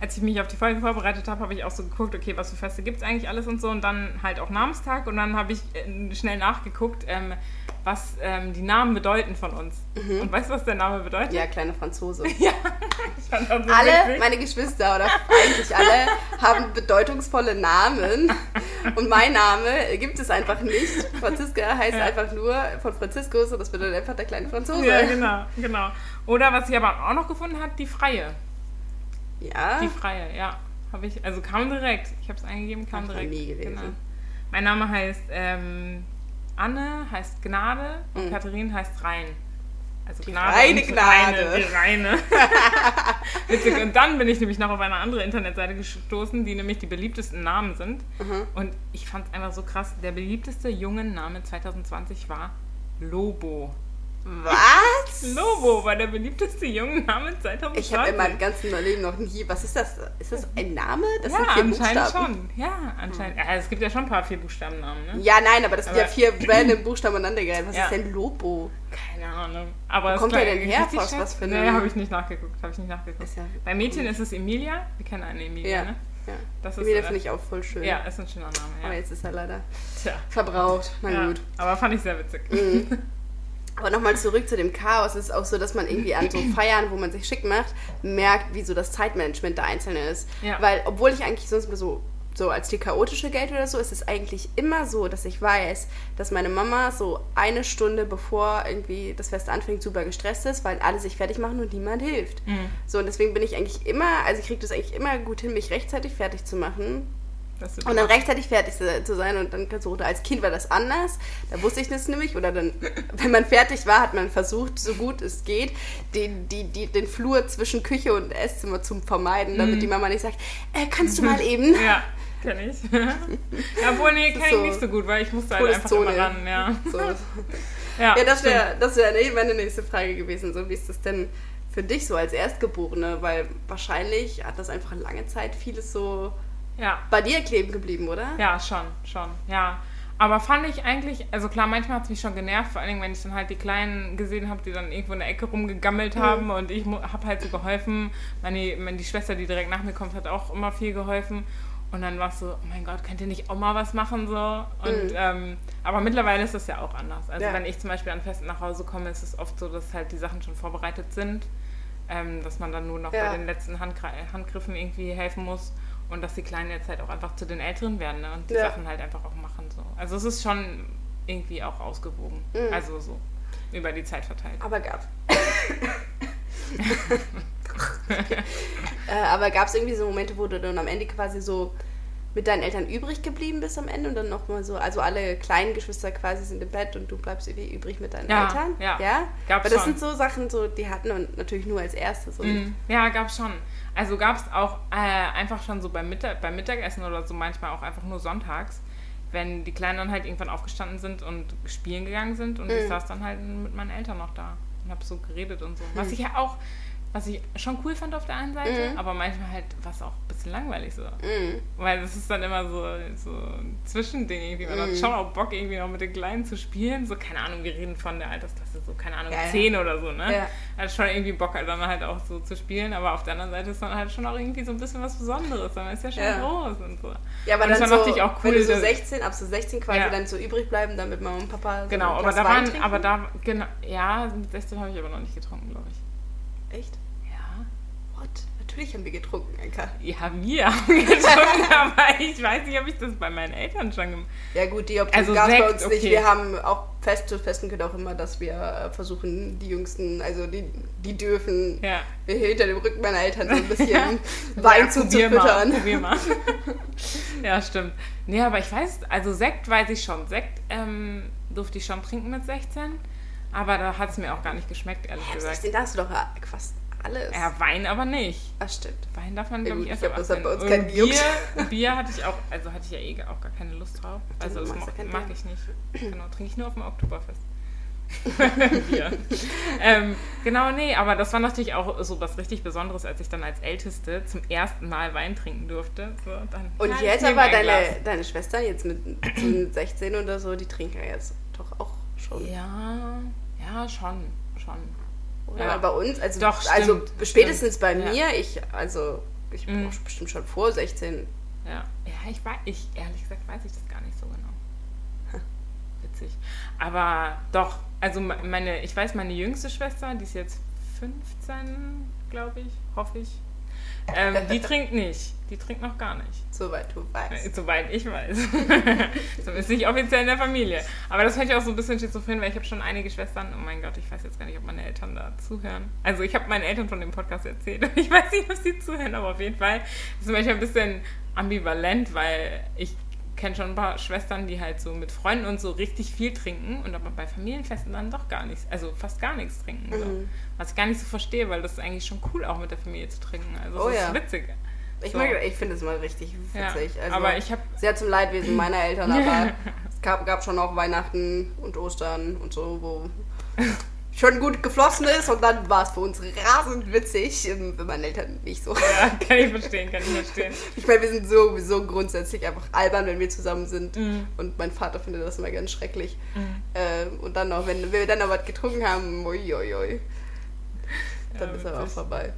[0.05, 2.51] als ich mich auf die Folge vorbereitet habe, habe ich auch so geguckt, okay, was
[2.51, 3.71] für Feste gibt es eigentlich alles und so.
[3.71, 5.07] Und dann halt auch Namenstag.
[5.07, 7.33] Und dann habe ich äh, schnell nachgeguckt, ähm,
[7.85, 9.77] was ähm, die Namen bedeuten von uns.
[9.95, 10.21] Mhm.
[10.21, 11.33] Und weißt du, was der Name bedeutet?
[11.33, 12.25] Ja, kleine Franzose.
[12.39, 12.51] ja,
[13.17, 14.19] ich fand das so Alle, witzig.
[14.19, 16.07] meine Geschwister oder eigentlich alle,
[16.39, 18.31] haben bedeutungsvolle Namen.
[18.97, 21.09] Und mein Name gibt es einfach nicht.
[21.19, 22.05] Franziska heißt ja.
[22.05, 24.85] einfach nur von Franziskus und das bedeutet einfach der kleine Franzose.
[24.85, 25.89] Ja, genau, genau.
[26.27, 28.35] Oder was ich aber auch noch gefunden habe, die Freie.
[29.53, 29.81] Ja.
[29.81, 30.59] Die Freie, ja.
[30.93, 32.13] Habe ich, also kam direkt.
[32.23, 33.31] Ich habe es eingegeben, kam direkt.
[33.31, 33.77] Nie gelesen.
[33.77, 33.93] Genau.
[34.53, 36.05] Mein Name heißt ähm,
[36.57, 38.31] Anne, heißt Gnade und mhm.
[38.31, 39.27] Katharin heißt Rhein.
[40.07, 41.39] Also die Gnade reine Gnade.
[41.39, 42.19] Reine, die reine.
[43.49, 43.83] Witzig.
[43.83, 47.43] Und dann bin ich nämlich noch auf eine andere Internetseite gestoßen, die nämlich die beliebtesten
[47.43, 48.05] Namen sind.
[48.21, 48.47] Mhm.
[48.55, 49.95] Und ich fand es einfach so krass.
[50.03, 52.51] Der beliebteste jungen Name 2020 war
[53.01, 53.75] Lobo.
[54.25, 55.35] Was?
[55.35, 57.79] Lobo war der beliebteste Name 2020.
[57.79, 59.45] Ich habe in meinem ganzen Leben noch nie.
[59.47, 59.99] Was ist das?
[60.19, 61.05] Ist das ein Name?
[61.23, 62.35] Das ja, sind vier anscheinend Buchstaben.
[62.35, 62.51] schon.
[62.57, 63.37] Ja, anscheinend.
[63.37, 65.21] Ja, es gibt ja schon ein paar vier Buchstabennamen, ne?
[65.21, 67.69] Ja, nein, aber das aber, sind ja vier random Buchstaben aneinandergereiht.
[67.69, 67.85] Was ja.
[67.85, 68.71] ist denn Lobo?
[68.91, 69.69] Keine Ahnung.
[69.89, 70.89] Aber Wo kommt der denn her?
[70.93, 71.61] Was, was für eine?
[71.61, 72.63] Nee, habe ich nicht nachgeguckt.
[72.63, 73.29] Habe ich nicht nachgeguckt.
[73.37, 74.11] Ja Bei Mädchen cool.
[74.11, 74.87] ist es Emilia.
[74.97, 75.85] Wir kennen eine Emilia, ja.
[75.85, 75.97] ne?
[76.27, 76.35] Ja.
[76.63, 77.85] Das Emilia finde ich auch voll schön.
[77.85, 78.73] Ja, ist ein schöner Name.
[78.81, 78.87] Ja.
[78.87, 79.61] Aber jetzt ist er leider
[80.03, 80.15] Tja.
[80.31, 80.93] verbraucht.
[81.03, 81.41] Na ja, gut.
[81.59, 82.41] Aber fand ich sehr witzig.
[82.51, 82.99] Mhm.
[83.77, 85.15] Aber nochmal zurück zu dem Chaos.
[85.15, 87.75] Es ist auch so, dass man irgendwie an so Feiern, wo man sich schick macht,
[88.03, 90.29] merkt, wie so das Zeitmanagement der Einzelne ist.
[90.43, 90.61] Ja.
[90.61, 92.01] Weil, obwohl ich eigentlich sonst so,
[92.35, 95.89] so als die chaotische Geld oder so, ist es eigentlich immer so, dass ich weiß,
[96.17, 100.79] dass meine Mama so eine Stunde bevor irgendwie das Fest anfängt, super gestresst ist, weil
[100.79, 102.47] alle sich fertig machen und niemand hilft.
[102.47, 102.71] Mhm.
[102.87, 105.53] So, und deswegen bin ich eigentlich immer, also ich kriege das eigentlich immer gut hin,
[105.53, 107.07] mich rechtzeitig fertig zu machen
[107.61, 111.19] und dann rechtzeitig fertig zu sein und dann so, als Kind war das anders.
[111.51, 112.37] Da wusste ich das nämlich.
[112.37, 112.73] Oder dann,
[113.13, 115.73] wenn man fertig war, hat man versucht, so gut es geht,
[116.15, 119.81] den, die, die, den Flur zwischen Küche und Esszimmer zu vermeiden, damit mhm.
[119.81, 120.39] die Mama nicht sagt,
[120.73, 121.75] äh, kannst du mal eben.
[121.75, 122.03] Ja,
[122.43, 122.77] kenn ich.
[122.93, 123.15] ja,
[123.91, 126.13] obwohl, nee, kenn so, ich nicht so gut, weil ich musste halt einfach Zone.
[126.13, 126.47] immer ran.
[126.47, 126.99] Ja, so.
[126.99, 130.53] ja, ja, das wäre das wär meine nächste Frage gewesen.
[130.53, 131.29] So, wie ist das denn
[131.73, 133.19] für dich so als Erstgeborene?
[133.23, 136.33] Weil wahrscheinlich hat das einfach lange Zeit vieles so
[136.79, 136.99] ja.
[137.11, 138.29] bei dir kleben geblieben, oder?
[138.39, 139.79] Ja, schon, schon, ja.
[140.17, 143.13] Aber fand ich eigentlich, also klar, manchmal hat es mich schon genervt, vor allem wenn
[143.13, 146.21] ich dann halt die Kleinen gesehen habe, die dann irgendwo in der Ecke rumgegammelt mhm.
[146.21, 148.11] haben und ich habe halt so geholfen.
[148.41, 151.45] Meine, meine, die Schwester, die direkt nach mir kommt, hat auch immer viel geholfen.
[151.91, 154.27] Und dann war es so, oh mein Gott, könnt ihr nicht auch mal was machen
[154.27, 154.65] so?
[154.85, 155.17] Und, mhm.
[155.17, 157.29] ähm, aber mittlerweile ist das ja auch anders.
[157.31, 157.53] Also ja.
[157.53, 160.11] wenn ich zum Beispiel an Festen nach Hause komme, ist es oft so, dass halt
[160.11, 161.47] die Sachen schon vorbereitet sind.
[162.09, 163.31] Ähm, dass man dann nur noch ja.
[163.31, 165.73] bei den letzten Handgriffen irgendwie helfen muss.
[166.11, 168.33] Und dass die Kleinen jetzt halt auch einfach zu den Älteren werden ne?
[168.35, 168.71] und die ja.
[168.71, 169.71] Sachen halt einfach auch machen.
[169.75, 169.83] So.
[169.97, 170.87] Also es ist schon
[171.27, 172.45] irgendwie auch ausgewogen.
[172.53, 172.73] Mhm.
[172.73, 173.19] Also so
[173.73, 174.61] über die Zeit verteilt.
[174.61, 175.07] Aber gab
[179.09, 181.75] äh, aber gab es irgendwie so Momente, wo du dann am Ende quasi so
[182.35, 185.73] mit deinen Eltern übrig geblieben bist am Ende und dann nochmal so, also alle kleinen
[185.73, 188.75] Geschwister quasi sind im Bett und du bleibst irgendwie übrig mit deinen ja, Eltern?
[188.81, 189.29] Ja, ja.
[189.47, 189.97] Gab's Aber das schon.
[189.97, 192.39] sind so Sachen, so, die hatten wir natürlich nur als erstes.
[192.39, 193.53] Mm, ja, gab's schon.
[193.95, 197.71] Also gab es auch äh, einfach schon so beim, Mittag, beim Mittagessen oder so manchmal
[197.71, 198.81] auch einfach nur sonntags,
[199.31, 202.73] wenn die Kleinen dann halt irgendwann aufgestanden sind und spielen gegangen sind und mhm.
[202.73, 205.85] ich saß dann halt mit meinen Eltern noch da und habe so geredet und so.
[205.95, 206.13] Was mhm.
[206.15, 206.57] ich ja auch
[207.15, 208.99] was ich schon cool fand auf der einen Seite, mhm.
[208.99, 211.03] aber manchmal halt war es auch ein bisschen langweilig so.
[211.03, 211.61] Mhm.
[211.77, 212.83] Weil es ist dann immer so,
[213.15, 214.67] so ein Zwischending irgendwie.
[214.67, 214.83] Man mhm.
[214.83, 217.07] hat schon auch Bock irgendwie noch mit den Kleinen zu spielen.
[217.07, 219.81] So, keine Ahnung, wir reden von der Altersklasse, so, keine Ahnung, ja, 10 ja.
[219.81, 220.33] oder so, ne?
[220.33, 220.49] Ja.
[220.77, 223.53] Hat schon irgendwie Bock halt dann halt auch so zu spielen, aber auf der anderen
[223.53, 225.73] Seite ist dann halt schon auch irgendwie so ein bisschen was Besonderes.
[225.77, 226.41] Man ist ja schon ja.
[226.41, 227.13] groß und so.
[227.47, 230.01] Ja, aber und dann so, auch cool, wenn du so 16, ab so 16 quasi
[230.11, 232.99] dann so übrig bleiben, dann mit Mama und Papa so Genau, aber da waren, aber
[232.99, 236.77] da, genau, ja, mit 16 habe ich aber noch nicht getrunken, glaube ich.
[236.77, 236.99] Echt?
[238.75, 239.89] Natürlich haben wir getrunken, Anka.
[240.01, 244.11] Ja, wir haben getrunken, aber ich weiß nicht, ob ich das bei meinen Eltern schon
[244.11, 244.59] gemacht habe.
[244.59, 245.95] Ja gut, die Option also gab es bei uns okay.
[245.95, 246.05] nicht.
[246.11, 250.21] Wir haben auch fest zu festen gehört auch immer, dass wir äh, versuchen, die Jüngsten,
[250.23, 250.65] also die,
[251.05, 252.01] die dürfen ja.
[252.27, 254.19] hinter dem Rücken meiner Eltern so ein bisschen
[254.57, 255.71] Wein ja, zuzufüttern.
[255.71, 256.17] Probier mal.
[257.45, 257.93] ja, stimmt.
[258.27, 260.27] Nee, aber ich weiß, also Sekt weiß ich schon.
[260.27, 262.99] Sekt ähm, durfte ich schon trinken mit 16.
[263.53, 265.55] Aber da hat es mir auch gar nicht geschmeckt, ehrlich ja, gesagt.
[265.55, 266.09] 16, da hast du doch
[266.51, 267.33] fast alles.
[267.33, 268.41] Ja, Wein aber nicht.
[268.59, 269.09] Ach, stimmt.
[269.15, 271.15] Wein darf man, glaube ich, erst ich das hat bei uns kein Bier,
[271.71, 274.21] Bier hatte ich auch, also hatte ich ja eh auch gar keine Lust drauf.
[274.39, 275.63] Also das mag, mag ich nicht.
[275.93, 277.41] Genau, trinke ich nur auf dem Oktoberfest.
[278.91, 279.13] Bier.
[279.81, 280.15] ähm,
[280.45, 283.61] genau, nee, aber das war natürlich auch so was richtig Besonderes, als ich dann als
[283.61, 286.15] Älteste zum ersten Mal Wein trinken durfte.
[286.25, 288.99] So, dann, Und ja, jetzt aber deine, deine Schwester, jetzt mit
[289.75, 292.47] 16 oder so, die trinken ja jetzt doch auch schon.
[292.51, 293.19] Ja,
[293.59, 294.25] ja, schon,
[294.57, 294.77] schon.
[295.47, 295.77] Oder ja.
[295.79, 298.29] bei uns, also, Doch, also spätest spätestens bei mir, ja.
[298.31, 299.87] ich, also ich Mhm.
[299.89, 301.27] auch bestimmt schon vor 16.
[301.67, 305.43] Ja, ja ich, weiß, ich ehrlich gesagt weiß ich das gar nicht so genau.
[306.03, 306.31] Witzig.
[306.79, 310.59] Aber doch, also me- meine, ich weiß, meine jüngste Schwester, die ist jetzt
[311.01, 313.29] 15, glaube ich, hoffe ich.
[314.15, 315.35] Ähm, die trinkt nicht.
[315.51, 316.55] Die trinkt noch gar nicht.
[316.55, 317.55] Soweit du weißt.
[317.55, 318.37] Soweit ich weiß.
[319.45, 320.81] Zumindest nicht offiziell in der Familie.
[321.11, 323.53] Aber das fände ich auch so ein bisschen schizophren, weil ich habe schon einige Schwestern.
[323.55, 325.91] Oh mein Gott, ich weiß jetzt gar nicht, ob meine Eltern da zuhören.
[326.03, 327.91] Also ich habe meinen Eltern von dem Podcast erzählt.
[327.97, 329.79] Ich weiß nicht, ob sie zuhören, aber auf jeden Fall
[330.21, 331.01] ist es manchmal ein bisschen
[331.35, 332.97] ambivalent, weil ich
[333.37, 336.83] kenne schon ein paar Schwestern, die halt so mit Freunden und so richtig viel trinken
[336.85, 339.93] und aber bei Familienfesten dann doch gar nichts, also fast gar nichts trinken.
[339.93, 340.05] So.
[340.05, 340.29] Mhm.
[340.57, 342.79] Was ich gar nicht so verstehe, weil das ist eigentlich schon cool, auch mit der
[342.79, 343.57] Familie zu trinken.
[343.63, 344.09] Also Oh das ja.
[344.09, 344.49] ist witzig.
[345.03, 345.21] Ich, So.
[345.21, 346.93] ich finde es mal richtig Ja, witzig.
[347.03, 349.53] Also, aber ich habe sehr zum Leidwesen meiner Eltern, aber
[349.89, 353.11] es gab, gab schon auch Weihnachten und Ostern und so, wo
[354.17, 358.07] schon gut geflossen ist und dann war es für uns rasend witzig, ähm, für meine
[358.07, 358.75] Eltern nicht so.
[358.75, 360.55] Ja, kann ich verstehen, kann ich verstehen.
[360.77, 363.97] Ich meine, wir sind sowieso grundsätzlich einfach albern, wenn wir zusammen sind.
[363.97, 364.27] Mhm.
[364.37, 366.17] Und mein Vater findet das immer ganz schrecklich.
[366.75, 370.01] Ähm, und dann noch, wenn wir dann noch was getrunken haben, uiuiui,
[371.39, 372.33] dann Ja, ist er auch vorbei.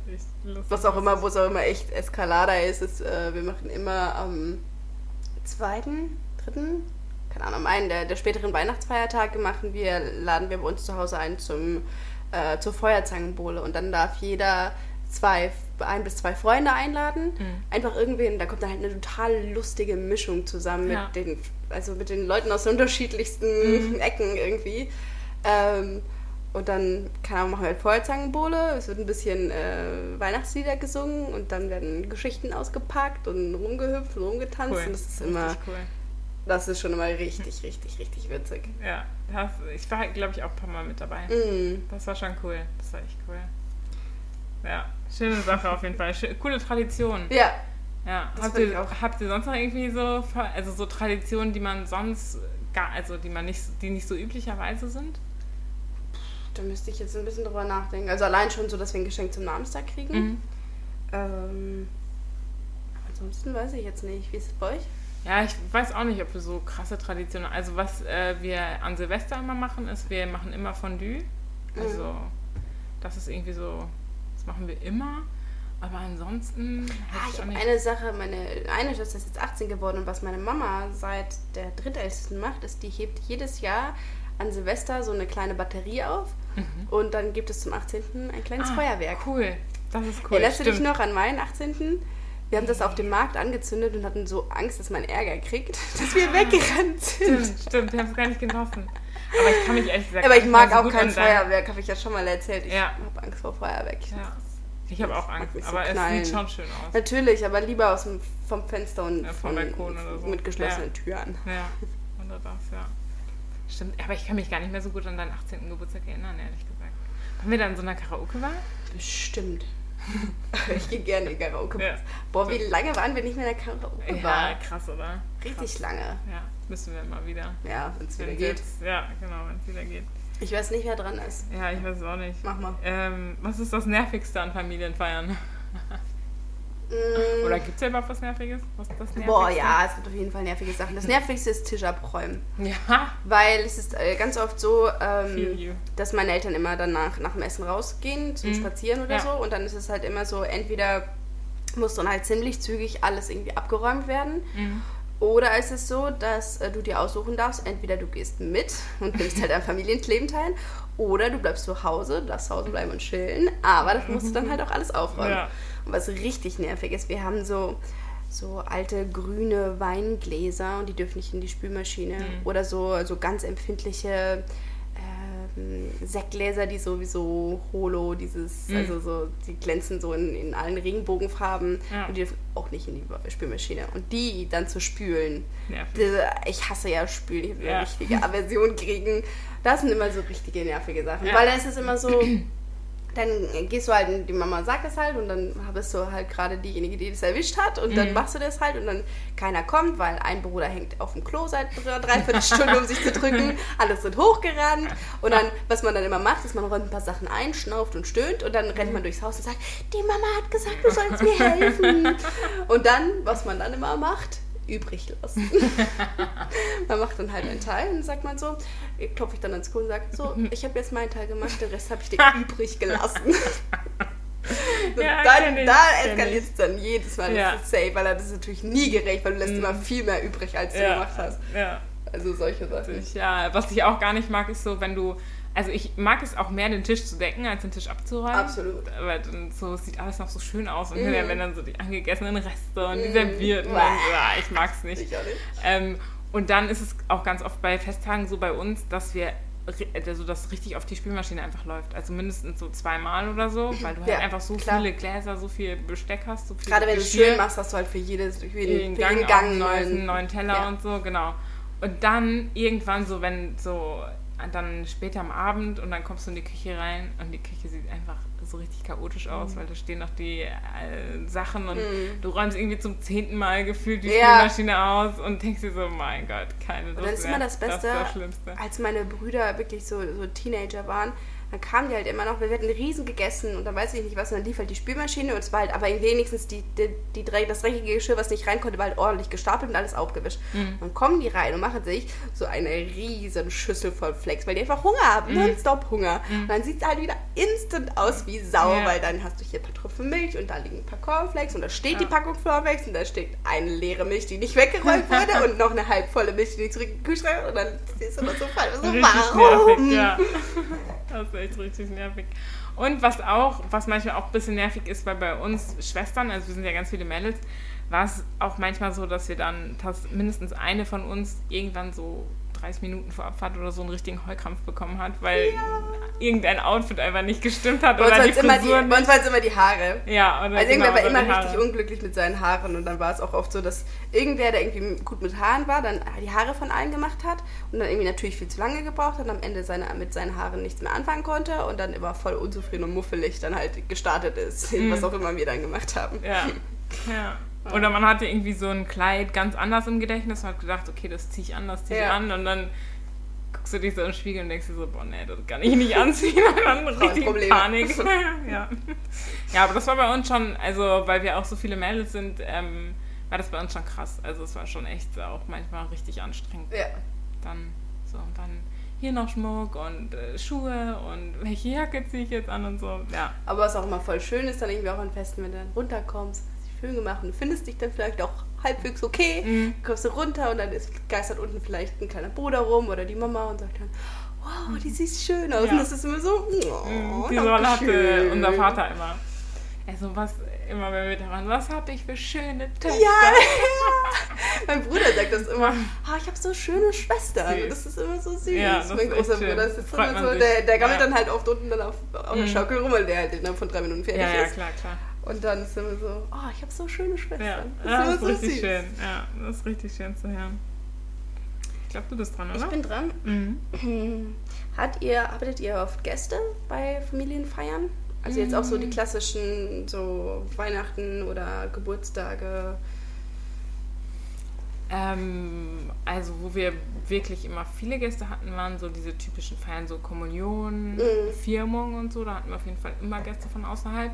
[0.68, 4.14] Was auch immer, wo es auch immer echt Eskalader ist, ist, äh, wir machen immer
[4.14, 4.58] am
[5.44, 6.82] zweiten, dritten,
[7.36, 10.96] keine Ahnung, am einen der, der späteren Weihnachtsfeiertage machen wir, laden wir bei uns zu
[10.96, 11.82] Hause ein zum,
[12.32, 14.72] äh, zur Feuerzangenbowle und dann darf jeder
[15.10, 17.32] zwei, ein bis zwei Freunde einladen.
[17.38, 17.62] Mhm.
[17.70, 21.04] Einfach irgendwen, da kommt dann halt eine total lustige Mischung zusammen Ja.
[21.04, 24.00] mit den, also mit den Leuten aus den unterschiedlichsten Mhm.
[24.00, 24.90] Ecken irgendwie.
[25.44, 26.02] Ähm,
[26.54, 31.26] und dann keine Ahnung, machen wir halt Feuerzangenbowle, es wird ein bisschen äh, Weihnachtslieder gesungen
[31.26, 34.72] und dann werden Geschichten ausgepackt und rumgehüpft und rumgetanzt.
[34.74, 34.82] Cool.
[34.86, 35.74] Und das ist immer, cool.
[36.46, 38.68] Das ist schon immer richtig, richtig, richtig witzig.
[38.82, 41.26] Ja, das, ich war, glaube ich, auch ein paar Mal mit dabei.
[41.28, 41.82] Mm.
[41.90, 42.58] Das war schon cool.
[42.78, 43.38] Das war echt cool.
[44.64, 46.14] Ja, schöne Sache auf jeden Fall.
[46.14, 47.26] Schö coole Tradition.
[47.30, 47.52] Ja,
[48.04, 48.88] Ja, habt ihr, auch.
[49.00, 52.38] habt ihr sonst noch irgendwie so, also so Traditionen, die man sonst
[52.72, 55.18] gar, also die man nicht, die nicht so üblicherweise sind?
[56.56, 58.08] da müsste ich jetzt ein bisschen drüber nachdenken.
[58.08, 60.14] Also allein schon so, dass wir ein Geschenk zum Namenstag kriegen.
[60.14, 60.42] Mhm.
[61.12, 61.88] Ähm,
[63.08, 64.32] ansonsten weiß ich jetzt nicht.
[64.32, 64.82] Wie ist es bei euch?
[65.24, 67.48] Ja, ich weiß auch nicht, ob wir so krasse Traditionen.
[67.50, 71.24] Also was äh, wir an Silvester immer machen, ist, wir machen immer Fondue.
[71.76, 72.14] Also
[73.00, 73.86] das ist irgendwie so,
[74.36, 75.22] das machen wir immer.
[75.80, 78.36] Aber ansonsten Ah, ich habe eine Sache, meine
[78.78, 82.82] eine Schwester ist jetzt 18 geworden und was meine Mama seit der drittältesten macht, ist,
[82.82, 83.94] die hebt jedes Jahr
[84.38, 86.28] an Silvester so eine kleine Batterie auf
[86.90, 88.30] und dann gibt es zum 18.
[88.32, 88.78] ein kleines Mhm.
[88.78, 89.18] Ah, Feuerwerk.
[89.26, 89.56] Cool.
[89.92, 90.38] Das ist cool.
[90.38, 92.00] Erinnerst du dich noch an meinen 18.?
[92.50, 95.76] Wir haben das auf dem Markt angezündet und hatten so Angst, dass man Ärger kriegt,
[95.98, 97.44] dass wir weggerannt sind.
[97.44, 98.88] Stimmt, stimmt, wir haben es gar nicht genossen.
[99.40, 101.86] Aber ich kann mich ehrlich gesagt Aber ich mag so auch kein Feuerwerk, habe ich
[101.88, 102.64] ja schon mal erzählt.
[102.66, 102.92] Ich Ja.
[103.04, 103.98] habe Angst vor Feuerwerk.
[104.10, 104.36] Ja.
[104.88, 106.24] Ich habe auch Angst, so aber es knallen.
[106.24, 106.94] sieht schon schön aus.
[106.94, 110.26] Natürlich, aber lieber aus dem, vom Fenster und Ja, vom Balkon oder so.
[110.28, 110.92] mit geschlossenen.
[110.92, 111.36] Türen.
[111.44, 111.68] Ja,
[112.28, 112.86] das, ja.
[113.68, 115.68] Stimmt, aber ich kann mich gar nicht mehr so gut an deinen 18.
[115.68, 116.92] Geburtstag erinnern, ehrlich gesagt.
[117.40, 118.52] Waren wir da in so einer Karaoke-Bar?
[118.92, 119.64] Bestimmt.
[120.76, 121.82] ich gehe gerne in Karaoke.
[121.82, 121.96] Ja.
[122.32, 124.14] Boah, wie lange waren wir nicht mehr in der Karaoke?
[124.14, 124.58] Ja, Bar?
[124.60, 125.22] krass, oder?
[125.44, 125.78] Richtig krass.
[125.80, 126.00] lange.
[126.00, 127.54] Ja, müssen wir mal wieder.
[127.64, 128.62] Ja, wenn es wieder geht.
[128.84, 130.04] Ja, genau, wenn es wieder geht.
[130.38, 131.46] Ich weiß nicht, wer dran ist.
[131.52, 132.44] Ja, ich weiß es auch nicht.
[132.44, 132.74] Mach mal.
[132.84, 135.36] Ähm, was ist das Nervigste an Familienfeiern?
[136.88, 138.62] Mm, Oder gibt es ja überhaupt was Nerviges?
[138.76, 139.26] Was das Nervigste?
[139.26, 140.94] Boah, ja, es gibt auf jeden Fall nervige Sachen.
[140.94, 142.42] Das nervigste ist Tisch abräumen.
[142.58, 147.32] Ja, Weil es ist äh, ganz oft so, ähm, dass meine Eltern immer danach nach
[147.32, 148.54] dem Essen rausgehen zum Mhm.
[148.54, 149.20] Spazieren oder Ja.
[149.20, 149.30] so.
[149.30, 151.08] Und dann ist es halt immer so, entweder
[151.74, 154.42] muss dann halt ziemlich zügig alles irgendwie abgeräumt werden.
[154.54, 154.82] Mhm.
[155.18, 159.18] Oder ist es so, dass äh, du dir aussuchen darfst, entweder du gehst mit und
[159.18, 160.52] nimmst halt am Familienleben teil,
[160.98, 164.32] oder du bleibst zu Hause, darfst zu Hause bleiben und chillen, aber das musst du
[164.32, 165.32] dann halt auch alles aufräumen.
[165.32, 165.48] Ja.
[165.86, 167.76] Was richtig nervig ist, wir haben so,
[168.28, 172.14] so alte grüne Weingläser und die dürfen nicht in die Spülmaschine.
[172.16, 172.22] Mhm.
[172.44, 174.42] Oder so, so ganz empfindliche
[175.58, 178.76] ähm, Sektgläser, die sowieso holo, dieses, Mhm.
[178.76, 182.06] also so, die glänzen so in, in allen Regenbogenfarben Ja.
[182.06, 183.82] und die dürfen auch nicht in die Spülmaschine.
[183.94, 185.44] Und die dann zu spülen,
[185.96, 187.72] diese, ich hasse ja Spülen, ich habe Ja.
[187.78, 189.22] eine richtige Aversion kriegen.
[189.62, 191.26] Das sind immer so richtige nervige Sachen.
[191.26, 191.34] Ja.
[191.34, 192.08] Weil dann ist es immer so,
[193.16, 196.58] dann gehst du halt, die Mama sagt es halt und dann bist du halt gerade
[196.58, 198.14] diejenige, die das erwischt hat und dann Mhm.
[198.14, 199.02] machst du das halt und dann
[199.36, 203.02] keiner kommt, weil ein Bruder hängt auf dem Klo seit drei- dreiviertel Stunde, um sich
[203.02, 204.88] zu drücken, alle sind hochgerannt
[205.22, 207.96] und dann, was man dann immer macht, ist, man räumt ein paar Sachen ein, schnauft
[207.96, 209.58] und stöhnt und dann rennt man durchs Haus und sagt,
[209.92, 212.16] die Mama hat gesagt, du sollst mir helfen.
[212.68, 215.50] Und dann, was man dann immer macht, übrig lassen.
[216.88, 218.56] man macht dann halt einen Teil und dann sagt man so,
[219.14, 221.70] klopfe ich dann ans Klo und sagt, so, ich habe jetzt meinen Teil gemacht, den
[221.70, 223.22] Rest habe ich dir übrig gelassen.
[224.96, 227.34] Ja, da kenn ich, da eskaliert es dann jedes Mal.
[227.34, 227.52] Ja.
[227.54, 230.22] Das ist safe, weil das ist natürlich nie gerecht, weil du lässt immer viel mehr
[230.22, 231.40] übrig, als du ja, gemacht hast.
[231.52, 231.80] ja.
[232.12, 233.04] Also solche Sachen.
[233.14, 235.16] Ja, was ich auch gar nicht mag, ist so, wenn du.
[235.56, 238.34] Also ich mag es auch mehr, den Tisch zu decken, als den Tisch abzuräumen.
[238.36, 238.84] Absolut.
[239.00, 240.92] Weil dann so sieht alles noch so schön aus.
[240.92, 241.12] Und Mhm.
[241.12, 243.12] wenn dann so die angegessenen Reste und die Mhm.
[243.14, 243.72] Servierten.
[243.72, 243.78] Bäh.
[243.78, 245.00] ja, ich mag es nicht.
[245.02, 245.36] Ich auch nicht.
[245.64, 245.98] Ähm,
[246.32, 249.32] und dann ist es auch ganz oft bei Festtagen so bei uns, dass wir
[250.06, 251.92] also das richtig auf die Spülmaschine einfach läuft.
[251.94, 254.76] Also mindestens so zweimal oder so, weil du halt Ja, einfach so klar.
[254.80, 257.58] viele Gläser, so viel Besteck hast, so viel Gerade wenn du es Geschirr, schön machst,
[257.58, 260.28] hast du halt für jedes, für jeden, für Gang, jeden Gang einen neuen, neuen- neuen
[260.28, 260.68] Teller Ja.
[260.68, 261.34] und so, genau.
[261.80, 264.02] Und dann irgendwann so, wenn so
[264.52, 267.68] dann später am Abend und dann kommst du in die Küche rein und die Küche
[267.68, 269.60] sieht einfach so richtig chaotisch aus, Mhm.
[269.60, 270.50] weil da stehen noch die äh,
[271.26, 271.78] Sachen und
[272.22, 274.48] du räumst irgendwie zum zehnten Mal gefühlt die Ja.
[274.48, 277.58] Spülmaschine aus und denkst dir so, mein Gott, keine Lust Und dann ist immer das
[277.58, 278.58] Beste, Das ist das Schlimmste.
[278.60, 281.12] als meine Brüder wirklich so, so Teenager waren,
[281.50, 284.16] dann kamen die halt immer noch, wir hatten riesen gegessen und dann weiß ich nicht
[284.16, 286.88] was, und dann lief halt die Spülmaschine und es war halt aber wenigstens die, die,
[287.14, 290.40] die, das dreckige Geschirr, was nicht rein konnte, war halt ordentlich gestapelt und alles aufgewischt.
[290.52, 290.76] Mhm.
[290.80, 294.62] Dann kommen die rein und machen sich so eine riesen Schüssel voll Flex, weil die
[294.62, 295.40] einfach Hunger haben, Mhm.
[295.40, 296.20] nonstop Hunger.
[296.30, 298.84] Und dann sieht es halt wieder instant aus wie Sau, Ja.
[298.86, 301.54] weil dann hast du hier ein paar Tropfen Milch und da liegen ein paar Cornflakes
[301.54, 301.98] und da steht Ja.
[302.00, 305.70] die Packung Cornflakes und da steht eine leere Milch, die nicht weggeräumt wurde und noch
[305.70, 307.68] eine halbvolle Milch, die nicht zurück in den Kühlschrank und dann
[307.98, 308.74] du noch so falsch.
[308.82, 309.88] So, Richtig warum?
[309.88, 310.18] nervig, ja.
[311.10, 312.26] Das ist echt richtig nervig.
[312.74, 316.48] Und was auch, was manchmal auch ein bisschen nervig ist, weil bei uns Schwestern, also
[316.48, 317.38] wir sind ja ganz viele Mädels,
[317.88, 322.26] war es auch manchmal so, dass wir dann, dass mindestens eine von uns irgendwann so
[322.66, 325.52] 30 Minuten vor Abfahrt oder so einen richtigen Heulkrampf bekommen hat, weil
[326.18, 328.82] irgendein Outfit einfach nicht gestimmt hat Bei uns oder die waren es immer, die- Frisur
[328.82, 330.00] bei uns waren es immer die Haare.
[330.06, 333.20] Ja, oder Also irgendwer war immer richtig unglücklich mit seinen Haaren und dann war es
[333.20, 336.70] auch oft so, dass irgendwer, der irgendwie gut mit Haaren war, dann die Haare von
[336.70, 337.38] allen gemacht hat
[337.70, 340.36] und dann irgendwie natürlich viel zu lange gebraucht hat und am Ende seine, mit seinen
[340.36, 344.36] Haaren nichts mehr anfangen konnte und dann immer voll unzufrieden und muffelig dann halt gestartet
[344.38, 346.18] ist, was auch immer wir dann gemacht haben.
[346.18, 346.24] Mhm.
[346.24, 346.46] Ja.
[347.12, 347.36] ja.
[347.74, 351.08] Oder man hatte irgendwie so ein Kleid ganz anders im Gedächtnis und hat gedacht, okay,
[351.08, 352.16] das ziehe ich an, das ziehe ich Ja.
[352.16, 352.68] an und dann
[353.52, 355.74] guckst du dich so im Spiegel und denkst dir so, boah, nee, das kann ich
[355.74, 357.48] nicht anziehen und dann richtig Probleme.
[357.48, 357.96] Panik.
[358.50, 358.68] ja.
[359.52, 362.40] ja, aber das war bei uns schon, also weil wir auch so viele Mädels sind,
[362.44, 362.94] ähm,
[363.28, 364.20] war das bei uns schon krass.
[364.22, 366.72] Also es war schon echt auch manchmal richtig anstrengend.
[366.72, 366.86] Ja.
[367.42, 367.70] Dann
[368.04, 368.50] so und dann
[369.00, 373.00] hier noch Schmuck und äh, Schuhe und welche Jacke ziehe ich jetzt an und so.
[373.12, 373.32] Ja.
[373.44, 375.70] Aber was auch immer voll schön ist, dann irgendwie auch an Festen, wenn du dann
[375.74, 376.44] runterkommst,
[376.80, 378.32] schön gemacht und findest dich dann vielleicht auch
[378.64, 379.74] halbwegs okay, Mhm.
[379.84, 383.14] kommst du runter und dann ist, geistert unten vielleicht ein kleiner Bruder rum oder die
[383.14, 383.90] Mama und sagt dann,
[384.42, 385.66] wow, die sieht schön aus.
[385.66, 385.72] Ja.
[385.72, 389.16] Und das ist immer so, oh, Die Rolle hatte unser Vater immer.
[389.88, 390.34] Also was,
[390.68, 392.98] immer wenn wir da waren, was habe ich für schöne Töchter.
[392.98, 393.08] Ja,
[394.66, 395.68] mein Bruder sagt das immer.
[396.06, 397.54] Ah, ich habe so schöne Schwestern.
[397.56, 397.68] Süß.
[397.68, 398.48] Das ist immer so süß.
[398.48, 399.36] Ja, das mein großer.
[399.36, 401.06] Bruder ist immer so, der, der gammelt Ja.
[401.06, 402.48] dann halt oft unten dann auf, auf der Mhm.
[402.48, 404.54] Schaukel rum, weil der halt innerhalb von drei Minuten fertig Ja, ja, ist.
[404.54, 404.96] klar, klar.
[405.26, 407.46] Und dann ist immer so, oh, ich habe so schöne Schwestern.
[407.46, 408.60] Ja, das ja, ist das ist so richtig süß.
[408.60, 408.84] schön.
[409.02, 410.58] Ja, das ist richtig schön zu hören.
[411.84, 412.58] Ich glaube, du bist dran, oder?
[412.60, 413.10] Ich bin dran.
[413.24, 414.36] mhm.
[414.76, 416.36] Hat ihr, arbeitet ihr oft Gäste
[416.68, 417.90] bei Familienfeiern?
[418.22, 422.76] Also jetzt auch so die klassischen so Weihnachten oder Geburtstage.
[424.90, 426.72] Ähm, also, wo wir
[427.08, 431.32] wirklich immer viele Gäste hatten, waren so diese typischen Feiern, so Kommunion, Mhm.
[431.42, 432.24] Firmung und so.
[432.24, 434.12] Da hatten wir auf jeden Fall immer Gäste von außerhalb.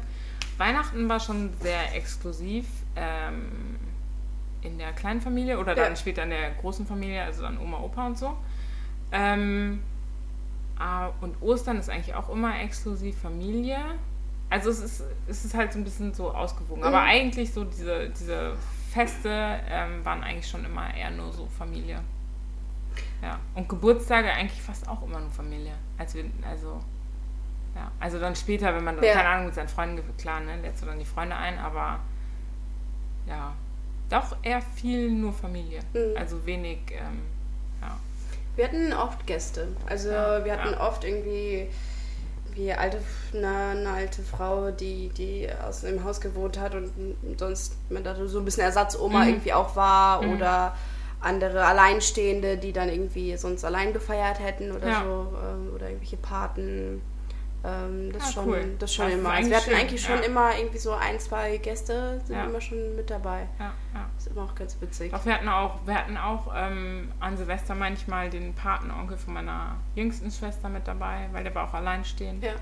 [0.62, 3.76] Weihnachten war schon sehr exklusiv ähm,
[4.60, 5.96] in der kleinen Familie oder dann Ja.
[5.96, 8.36] später in der großen Familie, also dann Oma, Opa und so.
[9.10, 9.82] Ähm,
[10.78, 13.78] ah, und Ostern ist eigentlich auch immer exklusiv Familie.
[14.50, 16.84] Also es ist, es ist halt so ein bisschen so ausgewogen.
[16.84, 17.08] Aber Mhm.
[17.08, 18.54] eigentlich so diese, diese
[18.92, 19.28] Feste
[19.68, 22.00] ähm, waren eigentlich schon immer eher nur so Familie.
[23.22, 23.38] Ja.
[23.54, 25.74] Und Geburtstage eigentlich fast auch immer nur Familie.
[25.98, 26.80] Als wir, also,
[27.74, 27.90] ja.
[28.00, 29.14] Also dann später, wenn man, dann, Ja.
[29.14, 32.00] keine Ahnung, mit seinen Freunden, klar, ne, lädst du dann die Freunde ein, aber
[33.26, 33.52] ja,
[34.10, 35.80] doch eher viel nur Familie.
[35.94, 36.16] Mhm.
[36.16, 37.22] Also wenig, ähm,
[37.80, 37.96] ja.
[38.56, 39.68] Wir hatten oft Gäste.
[39.88, 40.80] Also Ja, wir hatten ja.
[40.86, 41.68] oft irgendwie
[42.54, 42.98] wie alte,
[43.32, 43.48] eine,
[43.80, 46.90] eine alte Frau, die, die aus dem Haus gewohnt hat und
[47.38, 49.28] sonst man da so ein bisschen Ersatzoma Mhm.
[49.28, 50.34] irgendwie auch war Mhm.
[50.34, 50.76] oder
[51.20, 55.02] andere Alleinstehende, die dann irgendwie sonst allein gefeiert hätten oder Ja.
[55.02, 57.00] so ähm, oder irgendwelche Paten.
[57.64, 58.74] Ähm, das, Ja, schon, cool.
[58.78, 59.30] das schon Das immer.
[59.30, 60.22] Also wir hatten schön, eigentlich schon ja.
[60.22, 62.44] immer irgendwie so ein, zwei Gäste sind Ja.
[62.44, 63.46] immer schon mit dabei.
[63.60, 64.10] ja, ja.
[64.16, 65.12] Das ist immer auch ganz witzig.
[65.12, 69.76] Doch wir hatten auch, wir hatten auch ähm, an Silvester manchmal den Patenonkel von meiner
[69.94, 72.42] jüngsten Schwester mit dabei, weil der war auch alleinstehend.
[72.42, 72.54] Ja.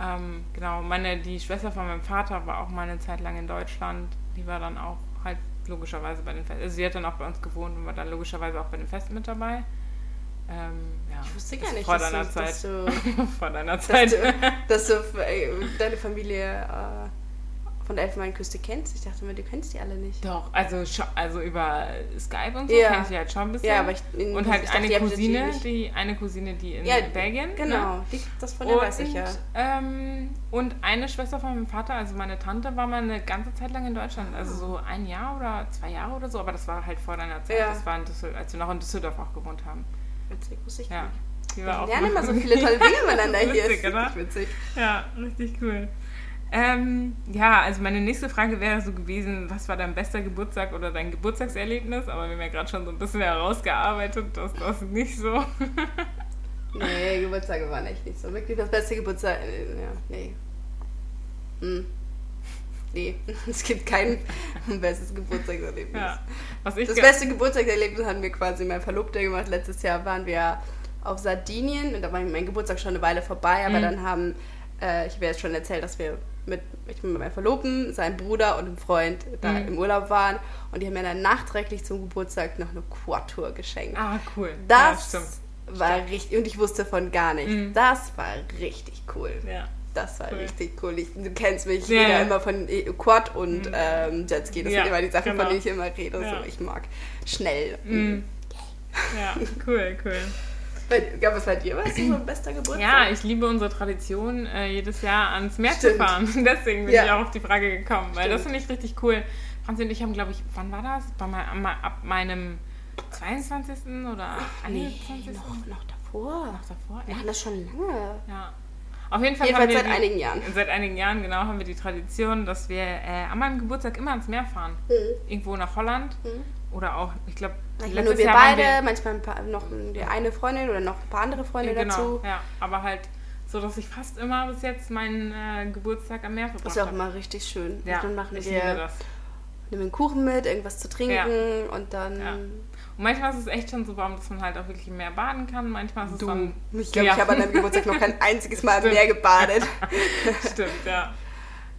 [0.00, 3.46] Ähm, genau, meine, die Schwester von meinem Vater war auch mal eine Zeit lang in
[3.46, 4.08] Deutschland.
[4.36, 6.62] Die war dann auch halt logischerweise bei den Festen.
[6.62, 8.86] Also sie hat dann auch bei uns gewohnt und war dann logischerweise auch bei den
[8.88, 9.62] Festen mit dabei.
[10.48, 10.78] Ähm,
[11.10, 11.20] ja.
[11.24, 12.48] Ich wusste gar nicht, vor dass deiner du, Zeit.
[12.48, 12.86] dass du,
[13.38, 14.12] vor deiner dass Zeit.
[14.12, 14.34] du,
[14.68, 17.08] dass du äh, deine Familie äh,
[17.84, 18.96] von der Elfenbeinküste kennst.
[18.96, 20.24] Ich dachte mir, du kennst die alle nicht.
[20.24, 20.82] Doch, also,
[21.14, 21.86] also über
[22.18, 22.88] Skype und so Ja.
[22.90, 23.68] kenn ich die halt schon ein bisschen.
[23.68, 26.84] Ja, aber ich, und ich halt dachte, eine habt Cousine, die eine Cousine, die in
[26.84, 27.50] Ja, Belgien.
[27.56, 28.04] Genau, Ne?
[28.10, 29.24] die, das von der Und, weiß ich ja.
[29.54, 33.70] ähm, und eine Schwester von meinem Vater, also meine Tante, war mal eine ganze Zeit
[33.70, 34.34] lang in Deutschland.
[34.34, 37.42] Also so ein Jahr oder zwei Jahre oder so, aber das war halt vor deiner
[37.44, 37.58] Zeit.
[37.60, 37.68] Ja.
[37.68, 38.04] Das war in
[38.36, 39.84] als wir noch in Düsseldorf auch gewohnt haben.
[40.28, 41.10] Witzig, wusste ich Ja.
[41.54, 43.64] Wir lernen immer so viele tolle Dinge miteinander hier.
[43.64, 44.04] Witzig, ist oder?
[44.04, 44.48] wirklich witzig.
[44.74, 45.88] Ja, richtig cool.
[46.52, 50.92] Ähm, ja, also meine nächste Frage wäre so gewesen, was war dein bester Geburtstag oder
[50.92, 52.08] dein Geburtstagserlebnis?
[52.08, 55.44] Aber wir haben ja gerade schon so ein bisschen herausgearbeitet, dass das nicht so.
[56.78, 58.30] Nee, Geburtstage waren echt nicht so.
[58.34, 59.38] Wirklich das beste Geburtstag.
[59.42, 60.34] äh, Ja, nee.
[61.60, 61.86] Hm.
[62.96, 63.14] Nee,
[63.46, 64.18] es gibt kein
[64.80, 66.00] bestes Geburtstagserlebnis.
[66.00, 66.18] ja.
[66.64, 69.48] Das beste Geburtstagserlebnis hatten wir quasi mein Verlobter gemacht.
[69.48, 70.58] Letztes Jahr waren wir
[71.04, 73.82] auf Sardinien und da war mein Geburtstag schon eine Weile vorbei, aber Mhm.
[73.82, 74.34] dann haben,
[74.80, 76.16] äh, ich habe ja jetzt schon erzählt, dass wir
[76.46, 79.68] mit, ich mit meinem Verlobten, seinem Bruder und einem Freund da Mhm.
[79.68, 80.36] im Urlaub waren
[80.72, 83.98] und die haben mir dann nachträglich zum Geburtstag noch eine Quad-Tour geschenkt.
[83.98, 84.50] Ah, cool.
[84.68, 85.20] Das ja,
[85.78, 87.52] war richtig, und ich wusste von gar nichts.
[87.52, 87.72] Mhm.
[87.74, 89.32] Das war richtig cool.
[89.46, 89.68] Ja.
[89.96, 90.38] Das war Cool.
[90.38, 90.98] richtig cool.
[90.98, 92.18] Ich, du kennst mich, Ja, ja.
[92.20, 93.72] immer von eh, Quad und Mhm.
[93.74, 94.62] ähm, Jetski.
[94.62, 95.42] Das Ja, sind immer die Sachen, genau.
[95.44, 96.20] von denen ich immer rede.
[96.20, 96.38] Ja.
[96.42, 96.82] So, ich mag
[97.24, 97.78] schnell.
[97.84, 98.24] Mhm.
[99.18, 99.34] Ja,
[99.66, 100.16] cool, cool.
[101.20, 101.96] Gab es bei dir was?
[101.96, 102.80] So ein bester Geburtstag?
[102.80, 105.96] Ja, ich liebe unsere Tradition, äh, jedes Jahr ans Meer zu Stimmt.
[105.96, 106.28] fahren.
[106.44, 107.04] Deswegen bin Ja.
[107.04, 108.56] ich auch auf die Frage gekommen, weil das Stimmt.
[108.62, 109.22] finde ich richtig cool.
[109.64, 111.04] Franzi und ich haben, glaube ich, wann war das?
[111.18, 111.44] Bei mein,
[111.82, 112.58] ab meinem
[113.10, 113.78] 22.
[114.12, 114.36] oder
[114.68, 115.34] nee, 21.
[115.34, 116.46] noch, noch davor.
[116.46, 117.02] Noch davor?
[117.04, 117.08] Wir Echt?
[117.16, 118.14] machen das schon lange.
[118.28, 118.52] Ja.
[119.10, 120.42] Auf jeden Fall Jedenfalls haben wir seit die, einigen Jahren.
[120.54, 124.10] Seit einigen Jahren, genau, haben wir die Tradition, dass wir äh, an meinem Geburtstag immer
[124.12, 124.76] ans Meer fahren.
[125.28, 126.16] Irgendwo nach Holland.
[126.24, 126.42] Mhm.
[126.72, 129.62] Oder auch, ich glaube, Manchmal nur wir beide, manchmal ein paar, noch
[129.94, 132.20] die eine Freundin oder noch ein paar andere Freunde genau, dazu.
[132.24, 132.40] ja.
[132.60, 133.00] Aber halt
[133.46, 136.82] so, dass ich fast immer bis jetzt meinen äh, Geburtstag am Meer Das verbracht ist
[136.82, 136.96] auch habe.
[136.96, 137.82] immer richtig schön.
[137.84, 138.88] Ja, und dann machen ich wir
[139.70, 141.72] nehmen einen Kuchen mit, irgendwas zu trinken Ja.
[141.74, 142.20] und dann.
[142.96, 145.10] Und manchmal ist es echt schon so warm, dass man halt auch wirklich im Meer
[145.10, 145.68] baden kann.
[145.70, 146.54] Manchmal ist es Du, dann...
[146.72, 147.14] ich glaube, Ja.
[147.14, 148.94] ich habe an deinem Geburtstag noch kein einziges Mal im Stimmt.
[148.94, 149.62] Meer gebadet.
[150.52, 151.12] Stimmt, ja.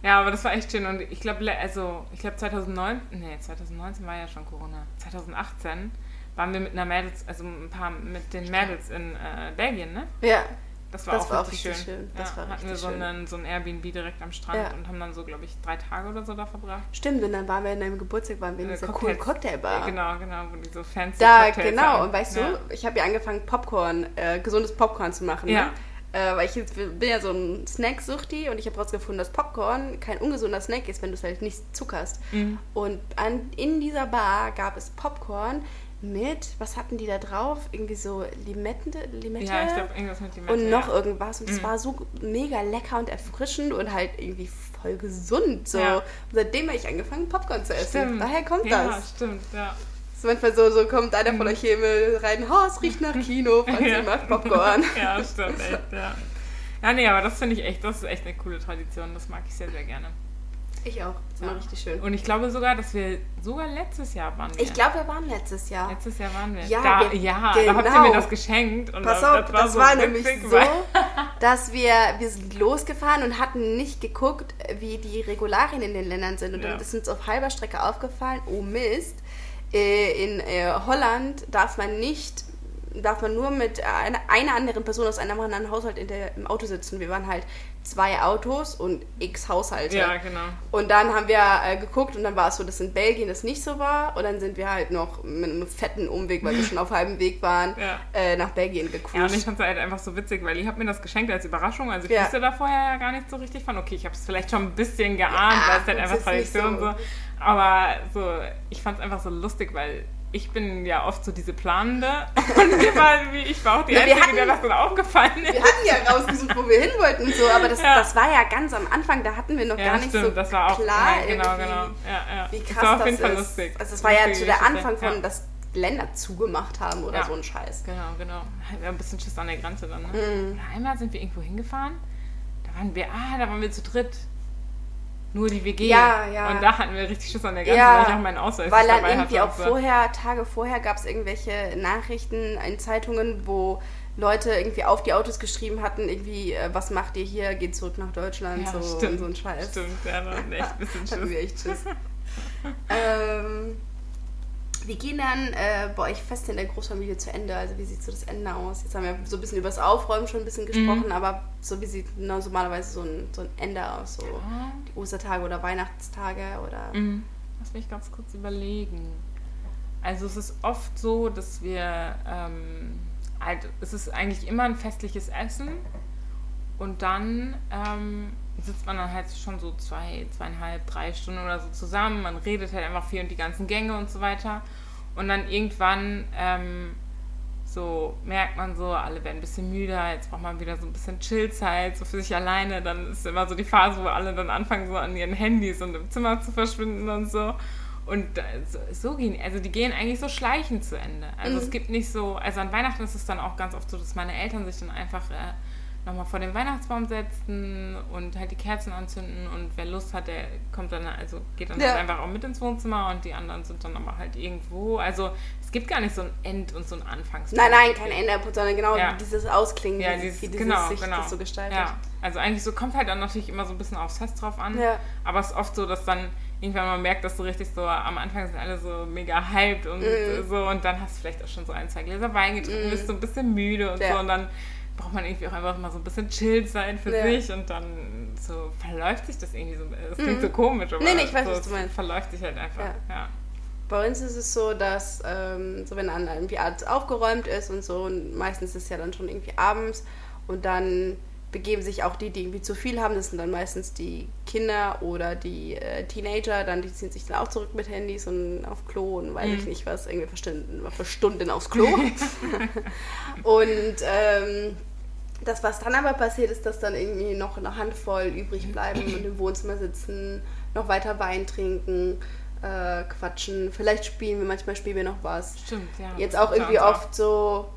[0.02, 0.86] Ja, aber das war echt schön.
[0.86, 4.86] Und ich glaube, also, ich glaube 2009, nee, 2019 war ja schon Corona.
[4.98, 5.90] 2018
[6.36, 10.06] waren wir mit einer Mädels, also ein paar mit den Mädels in äh, Belgien, ne?
[10.20, 10.44] Ja,
[10.90, 11.94] Das war Das auch war richtig richtig schön.
[11.96, 12.10] schön.
[12.16, 14.70] Das ja, war hatten wir so, einen, so ein Airbnb direkt am Strand Ja.
[14.74, 16.82] und haben dann so, glaube ich, drei Tage oder so da verbracht.
[16.92, 17.22] stimmt.
[17.22, 19.00] Und dann waren wir in deinem Geburtstag, waren wir in Äh, dieser Cocktails.
[19.00, 19.84] coolen Cocktailbar.
[19.86, 21.82] Genau, genau, wo die so fancy Da, Cocktails genau.
[21.82, 22.02] haben.
[22.06, 22.48] Und weißt ja.
[22.52, 25.48] du, ich habe ja angefangen, Popcorn, äh, gesundes Popcorn zu machen.
[25.50, 25.66] Ja.
[25.66, 25.70] Ne?
[26.12, 30.00] Äh, weil ich jetzt, bin ja so ein Snack-Suchti und ich habe herausgefunden, dass Popcorn
[30.00, 32.20] kein ungesunder Snack ist, wenn du es halt nicht zuckerst.
[32.32, 32.58] Mhm.
[32.72, 35.62] Und an, in dieser Bar gab es Popcorn
[36.00, 37.58] mit, was hatten die da drauf?
[37.72, 38.90] Irgendwie so Limette?
[39.12, 39.46] Limette?
[39.46, 40.52] Ja, ich glaube, irgendwas mit Limette.
[40.54, 40.94] und noch ja.
[40.94, 41.40] irgendwas.
[41.40, 41.62] Und es Mhm.
[41.64, 44.48] war so mega lecker und erfrischend und halt irgendwie
[44.80, 45.68] voll gesund.
[45.68, 45.78] So.
[45.78, 45.96] Ja.
[45.96, 47.88] Und seitdem habe ich angefangen, Popcorn zu essen.
[48.02, 48.20] Stimmt.
[48.22, 49.10] Daher kommt ja, das.
[49.16, 49.74] stimmt, ja.
[50.20, 51.78] So manchmal so, so kommt einer von euch hier
[52.22, 54.02] rein, oh, es riecht nach Kino, Franzi Ja.
[54.02, 54.82] macht Popcorn.
[54.96, 56.14] ja, stimmt, echt, ja.
[56.82, 59.12] Ja, nee, aber das finde ich echt, das ist echt eine coole Tradition.
[59.14, 60.08] Das mag ich sehr, sehr gerne.
[60.88, 61.14] Ich auch.
[61.32, 61.54] Das war Ja.
[61.56, 62.00] richtig schön.
[62.00, 64.54] Und ich glaube sogar, dass wir sogar letztes Jahr waren.
[64.56, 64.62] Wir.
[64.64, 65.90] Ich glaube, wir waren letztes Jahr.
[65.90, 66.64] Letztes Jahr waren wir.
[66.64, 68.02] Ja, da, wir- ja da habt ihr genau.
[68.08, 68.94] mir das geschenkt.
[68.94, 70.56] Und Pass das, auf, das war, nämlich so,
[71.40, 76.38] dass wir, wir sind losgefahren und hatten nicht geguckt, wie die Regularien in den Ländern
[76.38, 76.54] sind.
[76.54, 76.70] Und Ja.
[76.70, 79.16] dann ist uns auf halber Strecke aufgefallen, oh Mist,
[79.72, 82.44] äh, in äh, Holland darf man nicht,
[82.94, 86.46] darf man nur mit einer, einer anderen Person aus einem anderen Haushalt in der, im
[86.46, 87.00] Auto sitzen.
[87.00, 87.44] Wir waren halt
[87.82, 89.96] zwei Autos und x Haushalte.
[89.96, 90.40] Ja, genau.
[90.72, 93.44] Und dann haben wir äh, geguckt und dann war es so, dass in Belgien das
[93.44, 94.16] nicht so war.
[94.16, 97.18] Und dann sind wir halt noch mit einem fetten Umweg, weil wir schon auf halbem
[97.18, 97.98] Weg waren, Ja.
[98.12, 100.78] äh, nach Belgien Ja, und ich fand es halt einfach so witzig, weil ich habe
[100.78, 101.90] mir das geschenkt als Überraschung.
[101.90, 102.24] Also ich Ja.
[102.24, 103.78] wusste da vorher ja gar nicht so richtig von.
[103.78, 105.36] Okay, ich habe es vielleicht schon ein bisschen geahnt,
[105.66, 106.90] Ja, weil es halt einfach Tradition so.
[106.90, 106.94] so.
[107.40, 111.52] Aber so, ich fand es einfach so lustig, weil ich bin ja oft so diese
[111.54, 112.08] Planende.
[112.36, 115.54] Und wir waren, ich war auch die Ja, Einzige, der hatten- das dann aufgefallen ist.
[115.54, 117.94] wir hatten ja rausgesucht, wo wir hin wollten und so, aber das, Ja.
[117.94, 120.30] das war ja ganz am Anfang, da hatten wir noch Ja, gar nicht stimmt, so
[120.32, 121.84] das war auch klar ja, genau, genau.
[122.06, 123.38] Ja, wie Das krass war auf das jeden Fall ist.
[123.38, 123.74] lustig.
[123.78, 124.62] Also es war ja zu der.
[124.62, 127.84] Anfang von, dass Länder zugemacht haben oder so ein Scheiß.
[127.84, 128.42] Genau, genau.
[128.80, 130.08] Wir haben ein bisschen Schiss an der Grenze dann, ne?
[130.08, 130.60] Mhm.
[130.74, 131.94] Einmal sind wir irgendwo hingefahren,
[132.64, 134.16] da waren wir, ah, da waren wir zu dritt.
[135.34, 135.86] Nur die WG.
[135.88, 136.50] Ja, ja.
[136.50, 138.70] Und da hatten wir richtig Schiss an der Grenze, Ja, weil ich auch meinen Ausweis
[138.70, 139.62] Weil dann irgendwie auch so.
[139.64, 143.82] vorher, Tage vorher gab es irgendwelche Nachrichten in Zeitungen, wo
[144.16, 147.98] Leute irgendwie auf die Autos geschrieben hatten, irgendwie, äh, was macht ihr hier, geht zurück
[147.98, 149.12] nach Deutschland, Ja, so, stimmt.
[149.12, 149.70] und so ein Scheiß.
[149.70, 151.30] Stimmt, ja, hatten wir echt ein bisschen Hatten Schiss.
[151.30, 151.84] wir echt Schiss.
[152.88, 153.76] ähm,
[154.86, 157.56] Wie gehen dann äh, bei euch fest in der Großfamilie zu Ende?
[157.56, 158.82] Also wie sieht so das Ende aus?
[158.82, 161.12] Jetzt haben wir so ein bisschen über das Aufräumen schon ein bisschen gesprochen, mhm.
[161.12, 164.16] aber so wie sieht na, normalerweise so ein, so ein Ende aus?
[164.16, 164.72] So ja.
[164.86, 166.92] die Ostertage oder Weihnachtstage oder...
[166.92, 167.24] Mhm.
[167.58, 169.00] Lass mich ganz kurz überlegen.
[170.02, 172.14] Also es ist oft so, dass wir...
[172.26, 172.98] Ähm,
[173.40, 175.68] halt, es ist eigentlich immer ein festliches Essen
[176.78, 177.56] und dann...
[177.70, 182.22] Ähm, sitzt man dann halt schon so zwei, zweieinhalb, drei Stunden oder so zusammen.
[182.22, 184.62] Man redet halt einfach viel und die ganzen Gänge und so weiter.
[185.14, 186.94] Und dann irgendwann ähm,
[187.64, 190.92] so merkt man so, alle werden ein bisschen müder, jetzt braucht man wieder so ein
[190.92, 192.82] bisschen Chillzeit, so für sich alleine.
[192.82, 195.94] Dann ist immer so die Phase, wo alle dann anfangen, so an ihren Handys und
[195.94, 197.54] im Zimmer zu verschwinden und so.
[198.06, 198.26] Und
[198.92, 201.26] so, gehen, also die gehen eigentlich so schleichend zu Ende.
[201.36, 201.62] Also mhm.
[201.62, 204.14] es gibt nicht so, also an Weihnachten ist es dann auch ganz oft so, dass
[204.14, 205.52] meine Eltern sich dann einfach äh,
[206.06, 210.46] nochmal vor den Weihnachtsbaum setzen und halt die Kerzen anzünden und wer Lust hat, der
[210.72, 211.88] kommt dann, also geht dann ja.
[211.88, 214.96] halt einfach auch mit ins Wohnzimmer und die anderen sind dann aber halt irgendwo.
[214.96, 215.30] Also
[215.60, 217.56] es gibt gar nicht so ein End- und so ein Anfangspunkt.
[217.56, 219.12] Nein, nein, kein Enderpunkt, sondern genau ja.
[219.14, 221.18] dieses Ausklingen, ja, dieses, wie dieses genau, sich genau.
[221.18, 221.76] das so gestaltet.
[221.76, 224.58] Ja, also eigentlich so kommt halt dann natürlich immer so ein bisschen aufs Fest drauf
[224.58, 224.98] an, ja.
[225.24, 226.30] aber es ist oft so, dass dann
[226.60, 230.00] irgendwann man merkt, dass du richtig so am Anfang sind alle so mega hyped und
[230.00, 230.48] mm.
[230.48, 232.90] so und dann hast du vielleicht auch schon so ein, zwei Gläser Wein getrunken, mm.
[232.90, 234.48] bist so ein bisschen müde und so und dann
[234.98, 237.22] braucht man irgendwie auch einfach mal so ein bisschen chill sein für ja.
[237.22, 237.84] sich und dann
[238.38, 239.84] so verläuft sich das irgendwie so.
[240.10, 240.42] Es klingt mhm.
[240.42, 241.94] so komisch, aber nee, nee, ich weiß, so, was du meinst.
[241.94, 242.84] verläuft sich halt einfach.
[242.84, 242.94] Ja.
[243.08, 243.28] ja.
[243.88, 247.82] Bei uns ist es so, dass ähm, so wenn dann irgendwie alles aufgeräumt ist und
[247.82, 250.04] so, und meistens ist es ja dann schon irgendwie abends
[250.46, 251.16] und dann
[251.50, 253.14] begeben sich auch die, die irgendwie zu viel haben.
[253.14, 256.64] Das sind dann meistens die Kinder oder die äh, Teenager.
[256.64, 259.54] Dann die ziehen sich dann auch zurück mit Handys und auf Klo und weiß mhm.
[259.54, 261.86] ich nicht was, irgendwie für Stunden, für Stunden aufs Klo.
[263.44, 264.76] und ähm,
[265.44, 269.24] das, was dann aber passiert, ist, dass dann irgendwie noch eine Handvoll übrig bleiben und
[269.24, 270.42] im Wohnzimmer sitzen,
[270.74, 272.18] noch weiter Wein trinken,
[272.62, 273.72] äh, quatschen.
[273.72, 275.58] Vielleicht spielen wir, manchmal spielen wir noch was.
[275.66, 276.10] Stimmt, ja.
[276.16, 277.68] Jetzt auch irgendwie oft so,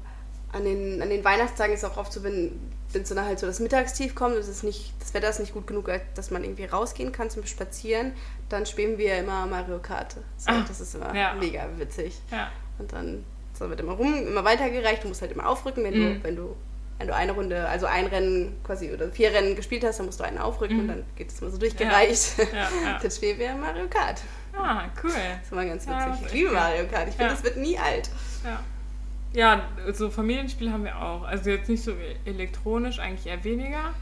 [0.51, 2.59] an den, an den Weihnachtstagen ist auch oft so, wenn,
[2.91, 5.67] wenn so halt so das Mittagstief kommt, das, ist nicht, das Wetter ist nicht gut
[5.67, 8.13] genug, dass man irgendwie rausgehen kann zum Spazieren,
[8.49, 10.15] dann spielen wir immer Mario Kart.
[10.37, 11.33] So, ah, das ist immer ja.
[11.35, 12.19] mega witzig.
[12.31, 12.49] Ja.
[12.79, 13.23] Und dann
[13.57, 15.03] so wird immer rum, immer weitergereicht.
[15.03, 16.15] Du musst halt immer aufrücken, wenn mhm.
[16.15, 16.55] du, wenn du
[17.01, 20.19] wenn du eine Runde, also ein Rennen quasi oder vier Rennen gespielt hast, dann musst
[20.19, 20.81] du einen aufrücken mhm.
[20.81, 22.37] und dann geht es mal so durchgereicht.
[22.37, 22.43] Ja.
[22.43, 22.99] Ja, ja.
[23.01, 24.21] Dann spielen wir Mario Kart.
[24.55, 25.11] Ah, cool.
[25.11, 26.27] Das ist immer ganz witzig.
[26.27, 27.09] ich liebe Mario Kart.
[27.09, 28.09] Ich finde, das wird nie alt.
[28.43, 28.59] Ja.
[29.33, 31.23] Ja, so Familienspiele haben wir auch.
[31.23, 31.93] Also jetzt nicht so
[32.25, 33.93] elektronisch, eigentlich eher weniger.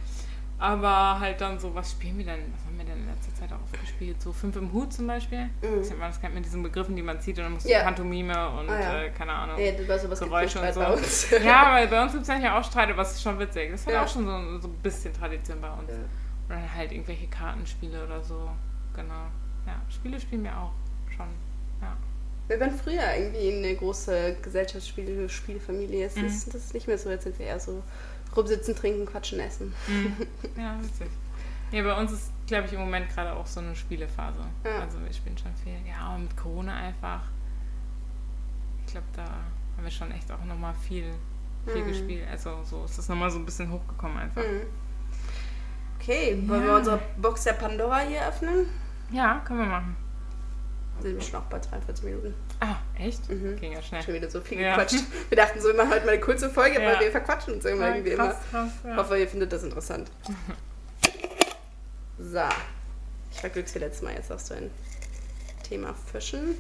[0.62, 2.54] Aber halt dann so, was spielen wir denn?
[2.54, 4.22] Was haben wir denn in letzter Zeit auch gespielt?
[4.22, 5.46] So fünf im Hut zum Beispiel.
[5.62, 6.00] Mhm.
[6.00, 7.84] Das kennt man mit diesen Begriffen, die man zieht und dann musst du ja.
[7.84, 9.02] Pantomime und ah, ja.
[9.04, 9.58] äh, keine Ahnung.
[9.58, 10.82] Ja, das war sowas Geräusche und so.
[10.82, 11.30] Bei uns.
[11.44, 13.72] ja, weil bei uns gibt es ja auch Streit, aber es ist schon witzig.
[13.72, 14.04] Das ist ja.
[14.04, 15.92] auch schon so, so ein bisschen Tradition bei uns.
[15.92, 15.98] Ja.
[16.50, 18.50] Oder halt irgendwelche Kartenspiele oder so.
[18.94, 19.28] Genau.
[19.66, 20.74] Ja, Spiele spielen wir auch
[21.16, 21.28] schon.
[21.82, 21.96] Ja.
[22.50, 26.06] Wir waren früher irgendwie eine große Gesellschaftsspielfamilie.
[26.06, 26.26] Es mhm.
[26.26, 27.82] ist, das ist nicht mehr so, jetzt sind wir eher so
[28.36, 29.74] rumsitzen, trinken, quatschen, essen.
[29.88, 30.16] Mhm.
[30.58, 31.10] Ja, witzig.
[31.72, 34.40] Ja, bei uns ist, glaube ich, im Moment gerade auch so eine Spielephase.
[34.64, 34.80] Ja.
[34.80, 35.76] Also wir spielen schon viel.
[35.88, 37.22] Ja, und mit Corona einfach.
[38.86, 41.06] Ich glaube, da haben wir schon echt auch nochmal viel,
[41.68, 41.88] viel mhm.
[41.88, 42.28] gespielt.
[42.30, 44.42] Also so ist das nochmal so ein bisschen hochgekommen einfach.
[44.42, 44.62] Mhm.
[46.00, 46.68] Okay, wollen ja.
[46.68, 48.66] wir unsere Box der Pandora hier öffnen?
[49.12, 49.98] Ja, können wir machen.
[51.02, 52.34] Wir sind schon auch bei 43 Minuten.
[52.60, 53.30] Ah, echt?
[53.30, 53.56] Mhm.
[53.58, 54.04] Ging ja schnell.
[54.04, 54.76] Schon wieder so viel ja.
[54.76, 55.04] gequatscht.
[55.30, 56.88] Wir dachten so, wir machen heute mal eine kurze Folge, ja.
[56.88, 58.64] weil wir verquatschen uns immer ja, irgendwie krass, immer.
[58.64, 58.98] Krass, ja.
[58.98, 60.12] Hoffe, ihr findet das interessant.
[62.18, 62.44] so.
[63.32, 64.14] Ich war glücklich letztes Mal.
[64.14, 64.72] Jetzt sagst du ein
[65.64, 66.58] Thema Fischen.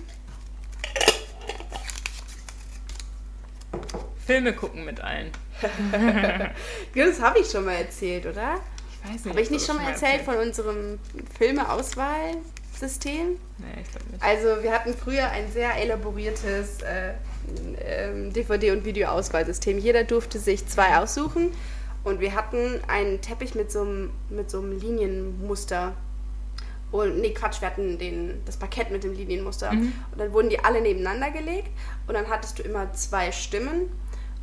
[4.25, 5.31] Filme gucken mit allen.
[6.95, 8.59] das habe ich schon mal erzählt, oder?
[8.91, 9.29] Ich weiß nicht.
[9.29, 10.99] Habe ich nicht schon mal erzählt, erzählt von unserem
[11.37, 12.35] Filmeauswahl?
[12.79, 13.37] System.
[13.57, 14.23] Nee, ich glaube nicht.
[14.23, 17.13] Also wir hatten früher ein sehr elaboriertes äh,
[18.31, 19.77] DVD- und Videoauswahlsystem.
[19.77, 21.51] Jeder durfte sich zwei aussuchen
[22.03, 25.93] und wir hatten einen Teppich mit so einem, mit so einem Linienmuster.
[26.91, 29.71] Und, nee, Quatsch, wir hatten den, das Parkett mit dem Linienmuster.
[29.71, 29.93] Mhm.
[30.11, 31.69] Und dann wurden die alle nebeneinander gelegt
[32.07, 33.91] und dann hattest du immer zwei Stimmen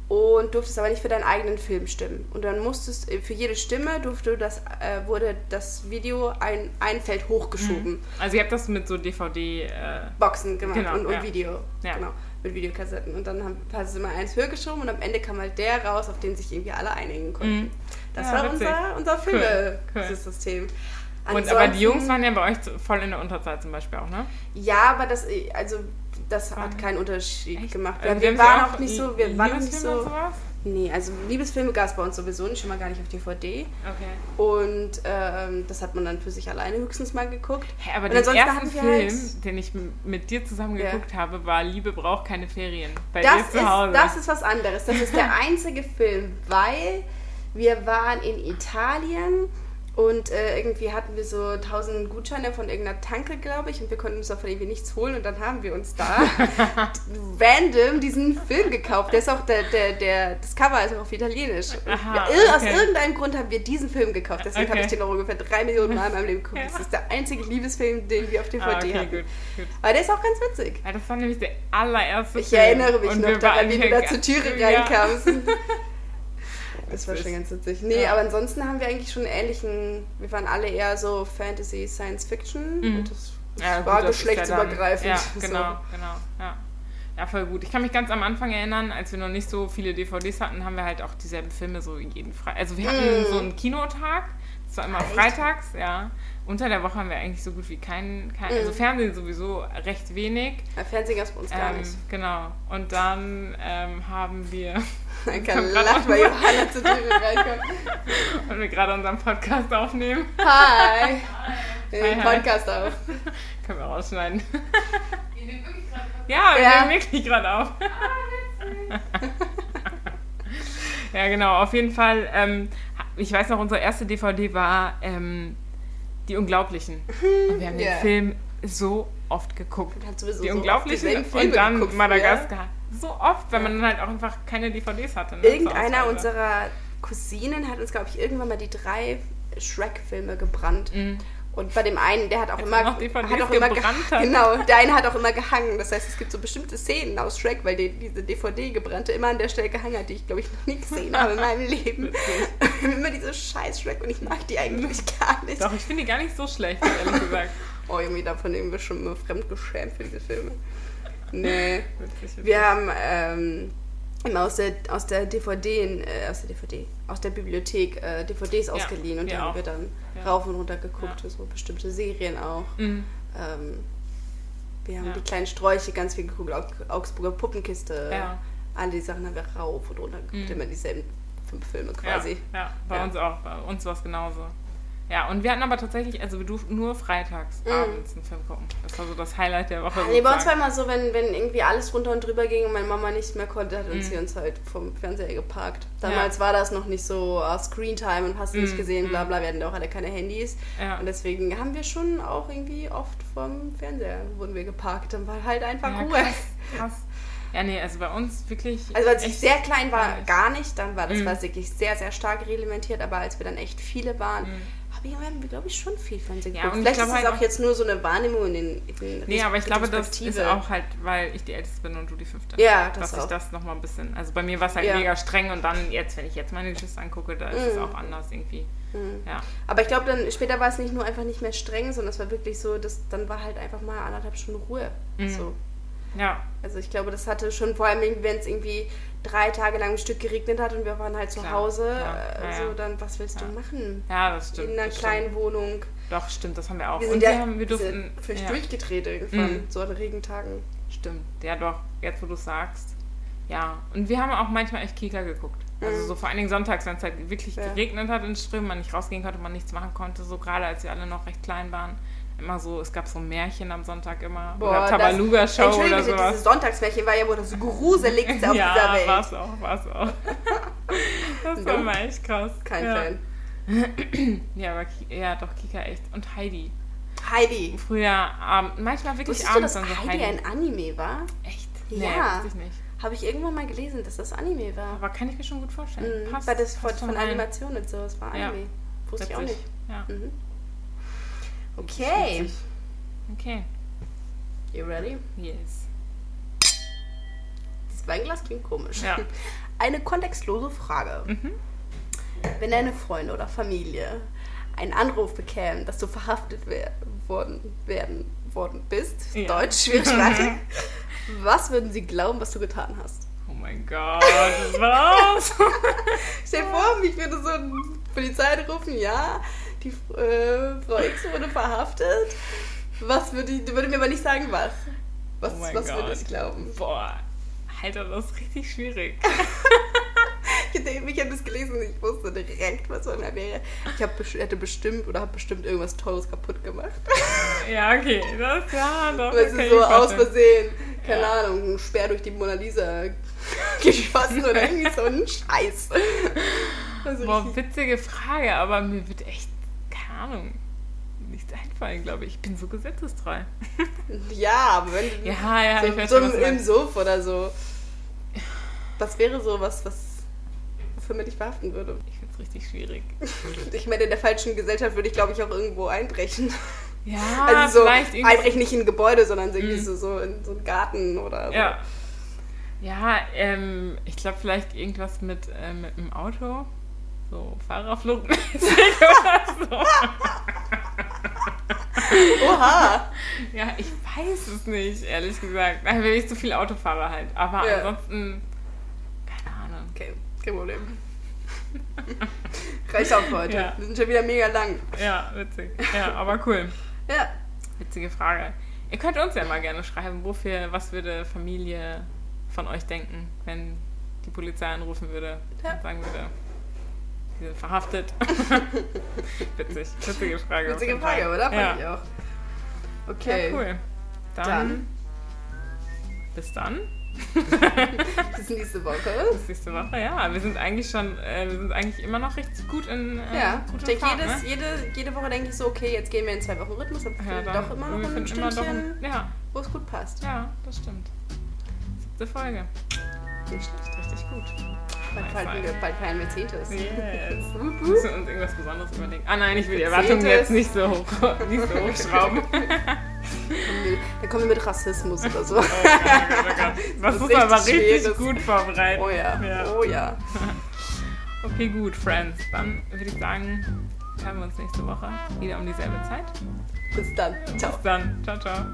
[0.09, 2.27] und durftest aber nicht für deinen eigenen Film stimmen.
[2.33, 7.01] Und dann musstest äh, für jede Stimme durfte das, äh, wurde das Video ein, ein
[7.01, 7.93] Feld hochgeschoben.
[7.93, 8.03] Mhm.
[8.21, 9.69] Also ihr habt das mit so DVD äh
[10.19, 11.23] Boxen gemacht genau, und, und ja.
[11.23, 11.61] Video.
[11.83, 11.95] Ja.
[11.95, 12.13] Genau,
[12.45, 13.15] mit Videokassetten.
[13.17, 15.85] Und dann haben, hast du immer eins höher geschoben und am Ende kam halt der
[15.85, 17.63] raus, auf den sich irgendwie alle einigen konnten.
[17.63, 17.71] Mhm.
[18.15, 20.65] Das ja, war unser, unser Filmesystem.
[20.65, 20.71] Cool.
[21.29, 21.35] Cool.
[21.35, 24.09] Und, aber die Jungs waren ja bei euch voll in der Unterzahl zum Beispiel auch,
[24.09, 24.27] ne?
[24.55, 25.79] Ja, aber das, also,
[26.29, 27.73] das hat keinen Unterschied Echt?
[27.73, 28.01] gemacht.
[28.03, 30.11] Also wir, wir waren auch nicht so, wir waren nicht so.
[30.65, 33.65] Nee, also Liebesfilme gab es bei uns sowieso nicht, schon mal gar nicht auf DVD.
[33.85, 34.43] Okay.
[34.43, 37.69] Und ähm, das hat man dann für sich alleine höchstens mal geguckt.
[37.79, 39.71] Hä, aber der erste Film, halt den ich
[40.03, 41.19] mit dir zusammen geguckt ja.
[41.19, 42.91] habe, war Liebe braucht keine Ferien.
[43.13, 43.93] Bei das dir zu Hause.
[43.93, 44.85] Ist, das ist was anderes.
[44.87, 47.05] Das ist der einzige Film, weil
[47.55, 49.49] wir waren in Italien
[49.97, 53.97] und äh, irgendwie hatten wir so 1000 Gutscheine von irgendeiner Tanke, glaube ich, und wir
[53.97, 55.17] konnten uns davon irgendwie nichts holen.
[55.17, 56.05] Und dann haben wir uns da
[57.41, 59.15] random diesen Film gekauft.
[59.15, 61.69] Der ist auch, der, der, der, das Cover ist auch auf Italienisch.
[61.87, 62.39] Aha, okay.
[62.55, 64.43] Aus irgendeinem Grund haben wir diesen Film gekauft.
[64.45, 64.73] Deswegen okay.
[64.73, 66.61] habe ich den auch ungefähr drei Millionen Mal in meinem Leben geguckt.
[66.63, 69.11] Das ist der einzige Liebesfilm, den wir auf DVD ah, okay, hatten.
[69.11, 69.25] Gut,
[69.57, 69.67] gut.
[69.81, 70.75] Aber der ist auch ganz witzig.
[70.85, 72.61] Ja, das war nämlich der allererste ich Film.
[72.61, 74.69] Ich erinnere mich und noch daran, wie du da zur Türe ja.
[74.69, 75.27] reinkamst.
[76.91, 77.83] Das war schon ganz witzig.
[77.83, 78.13] Nee, ja.
[78.13, 82.25] aber ansonsten haben wir eigentlich schon einen ähnlichen, wir waren alle eher so Fantasy, Science
[82.25, 82.81] Fiction.
[82.81, 82.97] Mhm.
[82.99, 85.07] Und das, das ja, war gut, geschlechtsübergreifend.
[85.07, 85.97] Ja, genau, so.
[85.97, 86.57] genau, ja.
[87.17, 87.65] Ja, voll gut.
[87.65, 90.65] Ich kann mich ganz am Anfang erinnern, als wir noch nicht so viele DVDs hatten,
[90.65, 92.61] haben wir halt auch dieselben Filme so jeden Freitag.
[92.61, 93.25] Also wir hatten mm.
[93.31, 94.25] so einen Kinotag,
[94.67, 95.15] das war immer Echt?
[95.15, 96.11] freitags, ja.
[96.45, 100.15] Unter der Woche haben wir eigentlich so gut wie keinen, kein, also Fernsehen sowieso recht
[100.15, 100.59] wenig.
[100.77, 102.11] Ja, Fernsehen gab es bei uns gar ähm, nicht.
[102.11, 102.53] Genau.
[102.69, 104.75] Und dann ähm, haben wir
[105.27, 107.63] man kann lachen, weil Johanna zur Tür reinkommt.
[108.49, 110.27] Und wir gerade unseren Podcast aufnehmen.
[110.39, 111.21] Hi!
[111.91, 112.93] Wir nehmen Podcast auf.
[113.67, 114.43] Können wir rausschneiden.
[115.37, 116.29] Ihr nehmt wirklich gerade auf?
[116.29, 116.81] Ja, wir ja.
[116.81, 117.73] nehmen wirklich gerade auf.
[121.13, 122.29] ja, genau, auf jeden Fall.
[122.33, 122.69] Ähm,
[123.17, 125.57] ich weiß noch, unsere erste DVD war ähm,
[126.29, 127.03] Die Unglaublichen.
[127.51, 127.95] Und wir haben yeah.
[127.95, 129.97] den Film so oft geguckt.
[130.03, 132.59] Die so Unglaublichen und dann Madagaskar.
[132.59, 132.69] Ja
[133.01, 135.37] so oft, weil man dann halt auch einfach keine DVDs hatte.
[135.37, 136.71] Ne, Irgendeiner unserer
[137.03, 139.19] Cousinen hat uns, glaube ich, irgendwann mal die drei
[139.59, 140.95] Shrek-Filme gebrannt.
[140.95, 141.19] Mhm.
[141.53, 142.97] Und bei dem einen, der hat auch Als immer, hat
[143.43, 144.23] auch immer gebrannt hat.
[144.23, 145.79] genau, der eine hat auch immer gehangen.
[145.79, 149.29] Das heißt, es gibt so bestimmte Szenen aus Shrek, weil die, diese DVD gebrannte immer
[149.29, 151.67] an der Stelle gehangen hat, die ich glaube ich noch nie gesehen habe in meinem
[151.67, 152.13] Leben.
[152.83, 155.63] immer diese scheiß Shrek und ich mag die eigentlich gar nicht.
[155.63, 157.51] Doch, ich finde die gar nicht so schlecht, ehrlich gesagt.
[157.89, 160.53] Oh, irgendwie davon nehmen wir schon immer fremdgeschämt für diese Filme.
[161.33, 161.83] Nee.
[162.37, 163.73] Wir haben ähm,
[164.25, 168.69] immer aus der, aus der DVD, äh, aus der DVD, aus der Bibliothek äh, DVDs
[168.69, 170.23] ja, ausgeliehen und die haben wir dann ja.
[170.23, 171.29] rauf und runter geguckt, ja.
[171.29, 172.65] so bestimmte Serien auch.
[172.79, 173.03] Mhm.
[173.37, 173.81] Ähm,
[174.85, 176.53] wir haben die kleinen Sträuche ganz viel geguckt,
[176.89, 178.39] Augsburger Puppenkiste.
[178.77, 180.55] Alle die Sachen haben wir rauf und runter geguckt, mhm.
[180.55, 181.03] immer dieselben
[181.49, 182.37] fünf Filme quasi.
[182.53, 184.47] Ja, bei uns auch, bei uns war es genauso.
[185.09, 187.71] Ja, und wir hatten aber tatsächlich, also wir durften nur freitags mm.
[187.71, 188.67] abends einen Film gucken.
[188.83, 190.01] Das war so das Highlight der Woche.
[190.11, 192.73] Nee, bei uns war immer so, wenn, wenn irgendwie alles runter und drüber ging und
[192.73, 194.11] meine Mama nicht mehr konnte, hat uns mm.
[194.11, 195.87] sie uns halt vom Fernseher geparkt.
[196.01, 196.41] Damals ja.
[196.41, 198.63] war das noch nicht so uh, Screentime und hast du mm.
[198.63, 200.57] nicht gesehen, bla bla, wir hatten auch alle keine Handys.
[200.81, 200.99] Ja.
[200.99, 205.13] Und deswegen haben wir schon auch irgendwie oft vom Fernseher wurden wir geparkt.
[205.13, 206.11] Dann war halt einfach ja, Ruhe.
[206.11, 206.35] Krass,
[206.77, 206.93] krass.
[207.53, 208.81] Ja, nee, also bei uns wirklich.
[208.93, 212.13] Also als ich sehr klein war, gar nicht, dann war das war wirklich sehr, sehr
[212.13, 214.47] stark reglementiert, aber als wir dann echt viele waren,
[215.11, 216.75] wir haben, glaube ich, schon viel Fernsehen geguckt.
[216.75, 219.43] Ja, Vielleicht ist es halt auch jetzt nur so eine Wahrnehmung in den in Nee,
[219.43, 222.25] aber ich glaube, das ist auch halt, weil ich die Älteste bin und du die
[222.25, 222.61] Fünfte.
[222.61, 223.25] Ja, das Dass auch.
[223.25, 224.17] ich das nochmal ein bisschen...
[224.17, 224.97] Also bei mir war es halt ja.
[224.97, 227.69] mega streng und dann jetzt, wenn ich jetzt meine Geschwister angucke, da ist mm.
[227.71, 228.63] es auch anders irgendwie.
[228.93, 229.27] Mm.
[229.27, 229.43] Ja.
[229.67, 232.19] Aber ich glaube, dann später war es nicht nur einfach nicht mehr streng, sondern es
[232.19, 234.91] war wirklich so, dass dann war halt einfach mal anderthalb Stunden Ruhe.
[235.19, 235.29] Mm.
[235.29, 235.55] So.
[236.19, 236.43] Ja.
[236.63, 238.89] Also ich glaube, das hatte schon vor allem, wenn es irgendwie
[239.27, 242.49] drei Tage lang ein Stück geregnet hat und wir waren halt zu Klar, Hause, ja,
[242.49, 244.05] ja, so dann was willst du machen?
[244.09, 244.71] Ja, das stimmt.
[244.71, 245.37] In einer kleinen stimmt.
[245.37, 245.85] Wohnung.
[246.11, 247.01] Doch, stimmt, das haben wir auch.
[247.01, 248.49] Wir sind und ja, wir, haben, wir durften völlig ja.
[248.49, 249.65] durchgedreht irgendwann, mhm.
[249.69, 250.63] so an Regentagen.
[250.89, 252.95] Stimmt, ja doch, jetzt wo du sagst.
[253.49, 255.63] Ja, und wir haben auch manchmal echt Kika geguckt.
[255.81, 256.07] Also mhm.
[256.09, 258.93] so vor allen Dingen sonntags, wenn es halt wirklich geregnet hat in Strömen, man nicht
[258.95, 261.97] rausgehen konnte, man nichts machen konnte, so gerade als wir alle noch recht klein waren
[262.39, 264.57] immer so, es gab so ein Märchen am Sonntag immer.
[264.59, 266.31] Boah, oder Tabaluga-Show oder sowas.
[266.31, 269.07] Dieses Sonntagsmärchen war ja wohl das Gruseligste auf ja, dieser Welt.
[269.07, 270.13] Ja, war's auch, war's auch.
[271.45, 272.53] das war mal echt krass.
[272.65, 272.97] Kein ja.
[272.97, 273.19] Fan.
[274.55, 276.03] ja, aber ja, doch, Kika echt.
[276.13, 276.71] Und Heidi.
[277.31, 277.77] Heidi.
[277.79, 280.97] Früher Abend, ähm, manchmal wirklich Wusstest abends du, dass dann so Heidi, Heidi ein Anime
[280.97, 281.23] war?
[281.43, 281.69] Echt?
[281.91, 282.35] Nee, ja.
[282.35, 282.77] wusste ich nicht.
[283.03, 284.95] Habe ich irgendwann mal gelesen, dass das Anime war.
[284.95, 286.27] Aber kann ich mir schon gut vorstellen.
[286.27, 288.61] Mhm, Passt, weil das von, von Animation und so, es war Anime.
[288.61, 289.11] Ja.
[289.11, 289.59] Wusste ich auch nicht.
[289.89, 290.05] Ja.
[290.09, 290.33] Mhm.
[291.77, 292.51] Okay.
[293.33, 293.65] Okay.
[294.73, 295.19] You ready?
[295.37, 295.87] Yes.
[296.61, 299.03] Das Weinglas klingt komisch.
[299.03, 299.19] Ja.
[299.79, 301.25] Eine kontextlose Frage.
[301.27, 301.53] Mhm.
[302.61, 304.21] Wenn deine Freunde oder Familie
[304.77, 306.93] einen Anruf bekämen, dass du verhaftet wer
[307.27, 309.47] worden, werden worden bist, ja.
[309.47, 310.07] Deutsch, schwierig
[311.43, 313.27] was würden sie glauben, was du getan hast?
[313.49, 314.23] Oh mein Gott,
[314.79, 315.55] was?
[316.47, 317.73] Stell dir vor, mich würde so eine
[318.15, 319.41] Polizei rufen, ja,
[319.91, 322.37] die äh, Frau X wurde verhaftet.
[323.01, 324.73] Was würde ich, würde mir aber nicht sagen, was.
[325.41, 326.73] Was, Oh was würde ich glauben?
[326.77, 327.21] Boah,
[327.83, 329.15] Alter, das ist richtig schwierig.
[330.75, 333.61] Ich hätte es gelesen und ich wusste direkt, was von mir wäre.
[333.97, 336.91] Ich hab, hätte bestimmt oder habe bestimmt irgendwas Teures kaputt gemacht.
[337.73, 338.23] ja, okay.
[338.39, 339.33] Das, ja, doch.
[339.35, 340.13] Weil das sie so aus.
[340.13, 340.71] Versehen,
[341.07, 341.33] keine Ja.
[341.33, 343.05] Ahnung, einen Speer durch die Mona Lisa
[343.83, 345.89] geschossen oder irgendwie so ein Scheiß.
[347.05, 349.49] Also Boah, witzige Frage, aber mir wird echt,
[350.17, 350.53] Ahnung,
[351.31, 352.35] nichts einfallen, glaube ich.
[352.35, 353.41] Ich bin so gesetzestreu.
[354.31, 356.59] ja, aber wenn du Ja, ja, so, ich weiß so schon, im.
[356.59, 357.51] Suff oder so.
[358.99, 359.97] Das wäre so was, was
[360.97, 361.99] wofür man dich verhaften würde.
[362.09, 363.03] Ich finde es richtig schwierig.
[363.73, 366.53] Ich meine, in der falschen Gesellschaft würde ich, glaube ich, auch irgendwo einbrechen.
[367.05, 368.31] Ja, also so vielleicht irgendwie.
[368.35, 369.85] einbrechen nicht in ein Gebäude, sondern irgendwie Mhm.
[369.85, 371.53] so, so in so einen Garten oder so.
[371.55, 371.79] Ja.
[372.83, 376.67] Ja, ähm, ich glaube vielleicht irgendwas mit, äh, mit dem Auto.
[377.31, 379.77] So Fahrerfluchtmäßig oder so.
[382.47, 383.11] Oha!
[383.53, 383.87] Ja, ich
[384.17, 385.85] weiß es nicht, ehrlich gesagt.
[385.85, 387.29] Weil ich so viel Auto fahre halt.
[387.35, 387.77] Aber Ja.
[387.77, 388.41] ansonsten,
[389.27, 389.87] keine Ahnung.
[389.95, 390.81] Okay, kein Problem.
[392.93, 393.57] Reicht auch heute.
[393.57, 393.73] Ja.
[393.77, 394.79] Wir sind schon wieder mega lang.
[394.99, 395.71] Ja, witzig.
[395.95, 396.71] Ja, aber cool.
[397.09, 397.29] Ja.
[397.79, 398.53] Witzige Frage.
[398.91, 402.07] Ihr könnt uns ja mal gerne schreiben, wofür, was würde Familie
[402.49, 403.77] von euch denken, wenn
[404.25, 405.73] die Polizei anrufen würde Ja.
[405.75, 406.27] und sagen würde,
[407.39, 408.13] sie sind verhaftet.
[409.57, 409.89] Witzig.
[410.07, 410.71] Witzige Frage.
[410.75, 411.43] Witzige Frage, oder?
[411.51, 411.77] Fand Ja.
[411.79, 411.99] ich auch.
[413.09, 413.51] Okay.
[413.51, 413.79] ja, cool.
[414.35, 414.87] Dann, Dann.
[416.35, 416.81] bis dann.
[418.37, 418.99] Bis nächste Woche.
[419.33, 419.99] Bis nächste Woche.
[419.99, 423.23] Ja, wir sind eigentlich schon, äh, wir sind eigentlich immer noch richtig gut in äh,
[423.39, 424.49] Ja, ich denke, Fahrt, jedes, ne?
[424.51, 427.25] jede, jede Woche denke ich so, okay, jetzt gehen wir in zwei Wochen Rhythmus, finden
[427.27, 430.23] Ja, wir dann, doch immer noch ein Stündchen, ja, wo es gut passt.
[430.23, 431.09] ja, das stimmt.
[432.01, 432.67] Siebte Folge.
[433.51, 433.99] Nicht schlecht.
[433.99, 434.45] Richtig gut.
[435.17, 435.63] Bald, High feiern five.
[435.65, 436.71] wir, bald feiern wir Zehntes.
[436.71, 437.45] Yes.
[437.55, 439.23] Wup, Wir müssen uns irgendwas Besonderes überlegen.
[439.27, 441.05] Ah nein, ich will die Erwartungen jetzt nicht so hoch,
[441.49, 442.43] nicht so hochschrauben.
[442.53, 445.57] Dann kommen wir mit Rassismus oder so.
[445.59, 446.73] Oh Gott, oh Gott.
[447.03, 449.03] Das muss man aber richtig gut vorbereiten.
[449.03, 449.65] Oh ja, Ja.
[449.79, 450.17] oh ja.
[451.45, 452.41] Okay, gut, Friends.
[452.53, 453.65] Dann würde ich sagen,
[454.25, 455.09] hören wir uns nächste Woche
[455.41, 456.25] wieder um dieselbe Zeit.
[456.95, 457.35] Bis dann.
[457.59, 457.71] Ciao.
[457.73, 458.19] Bis dann.
[458.25, 458.65] Ciao, ciao.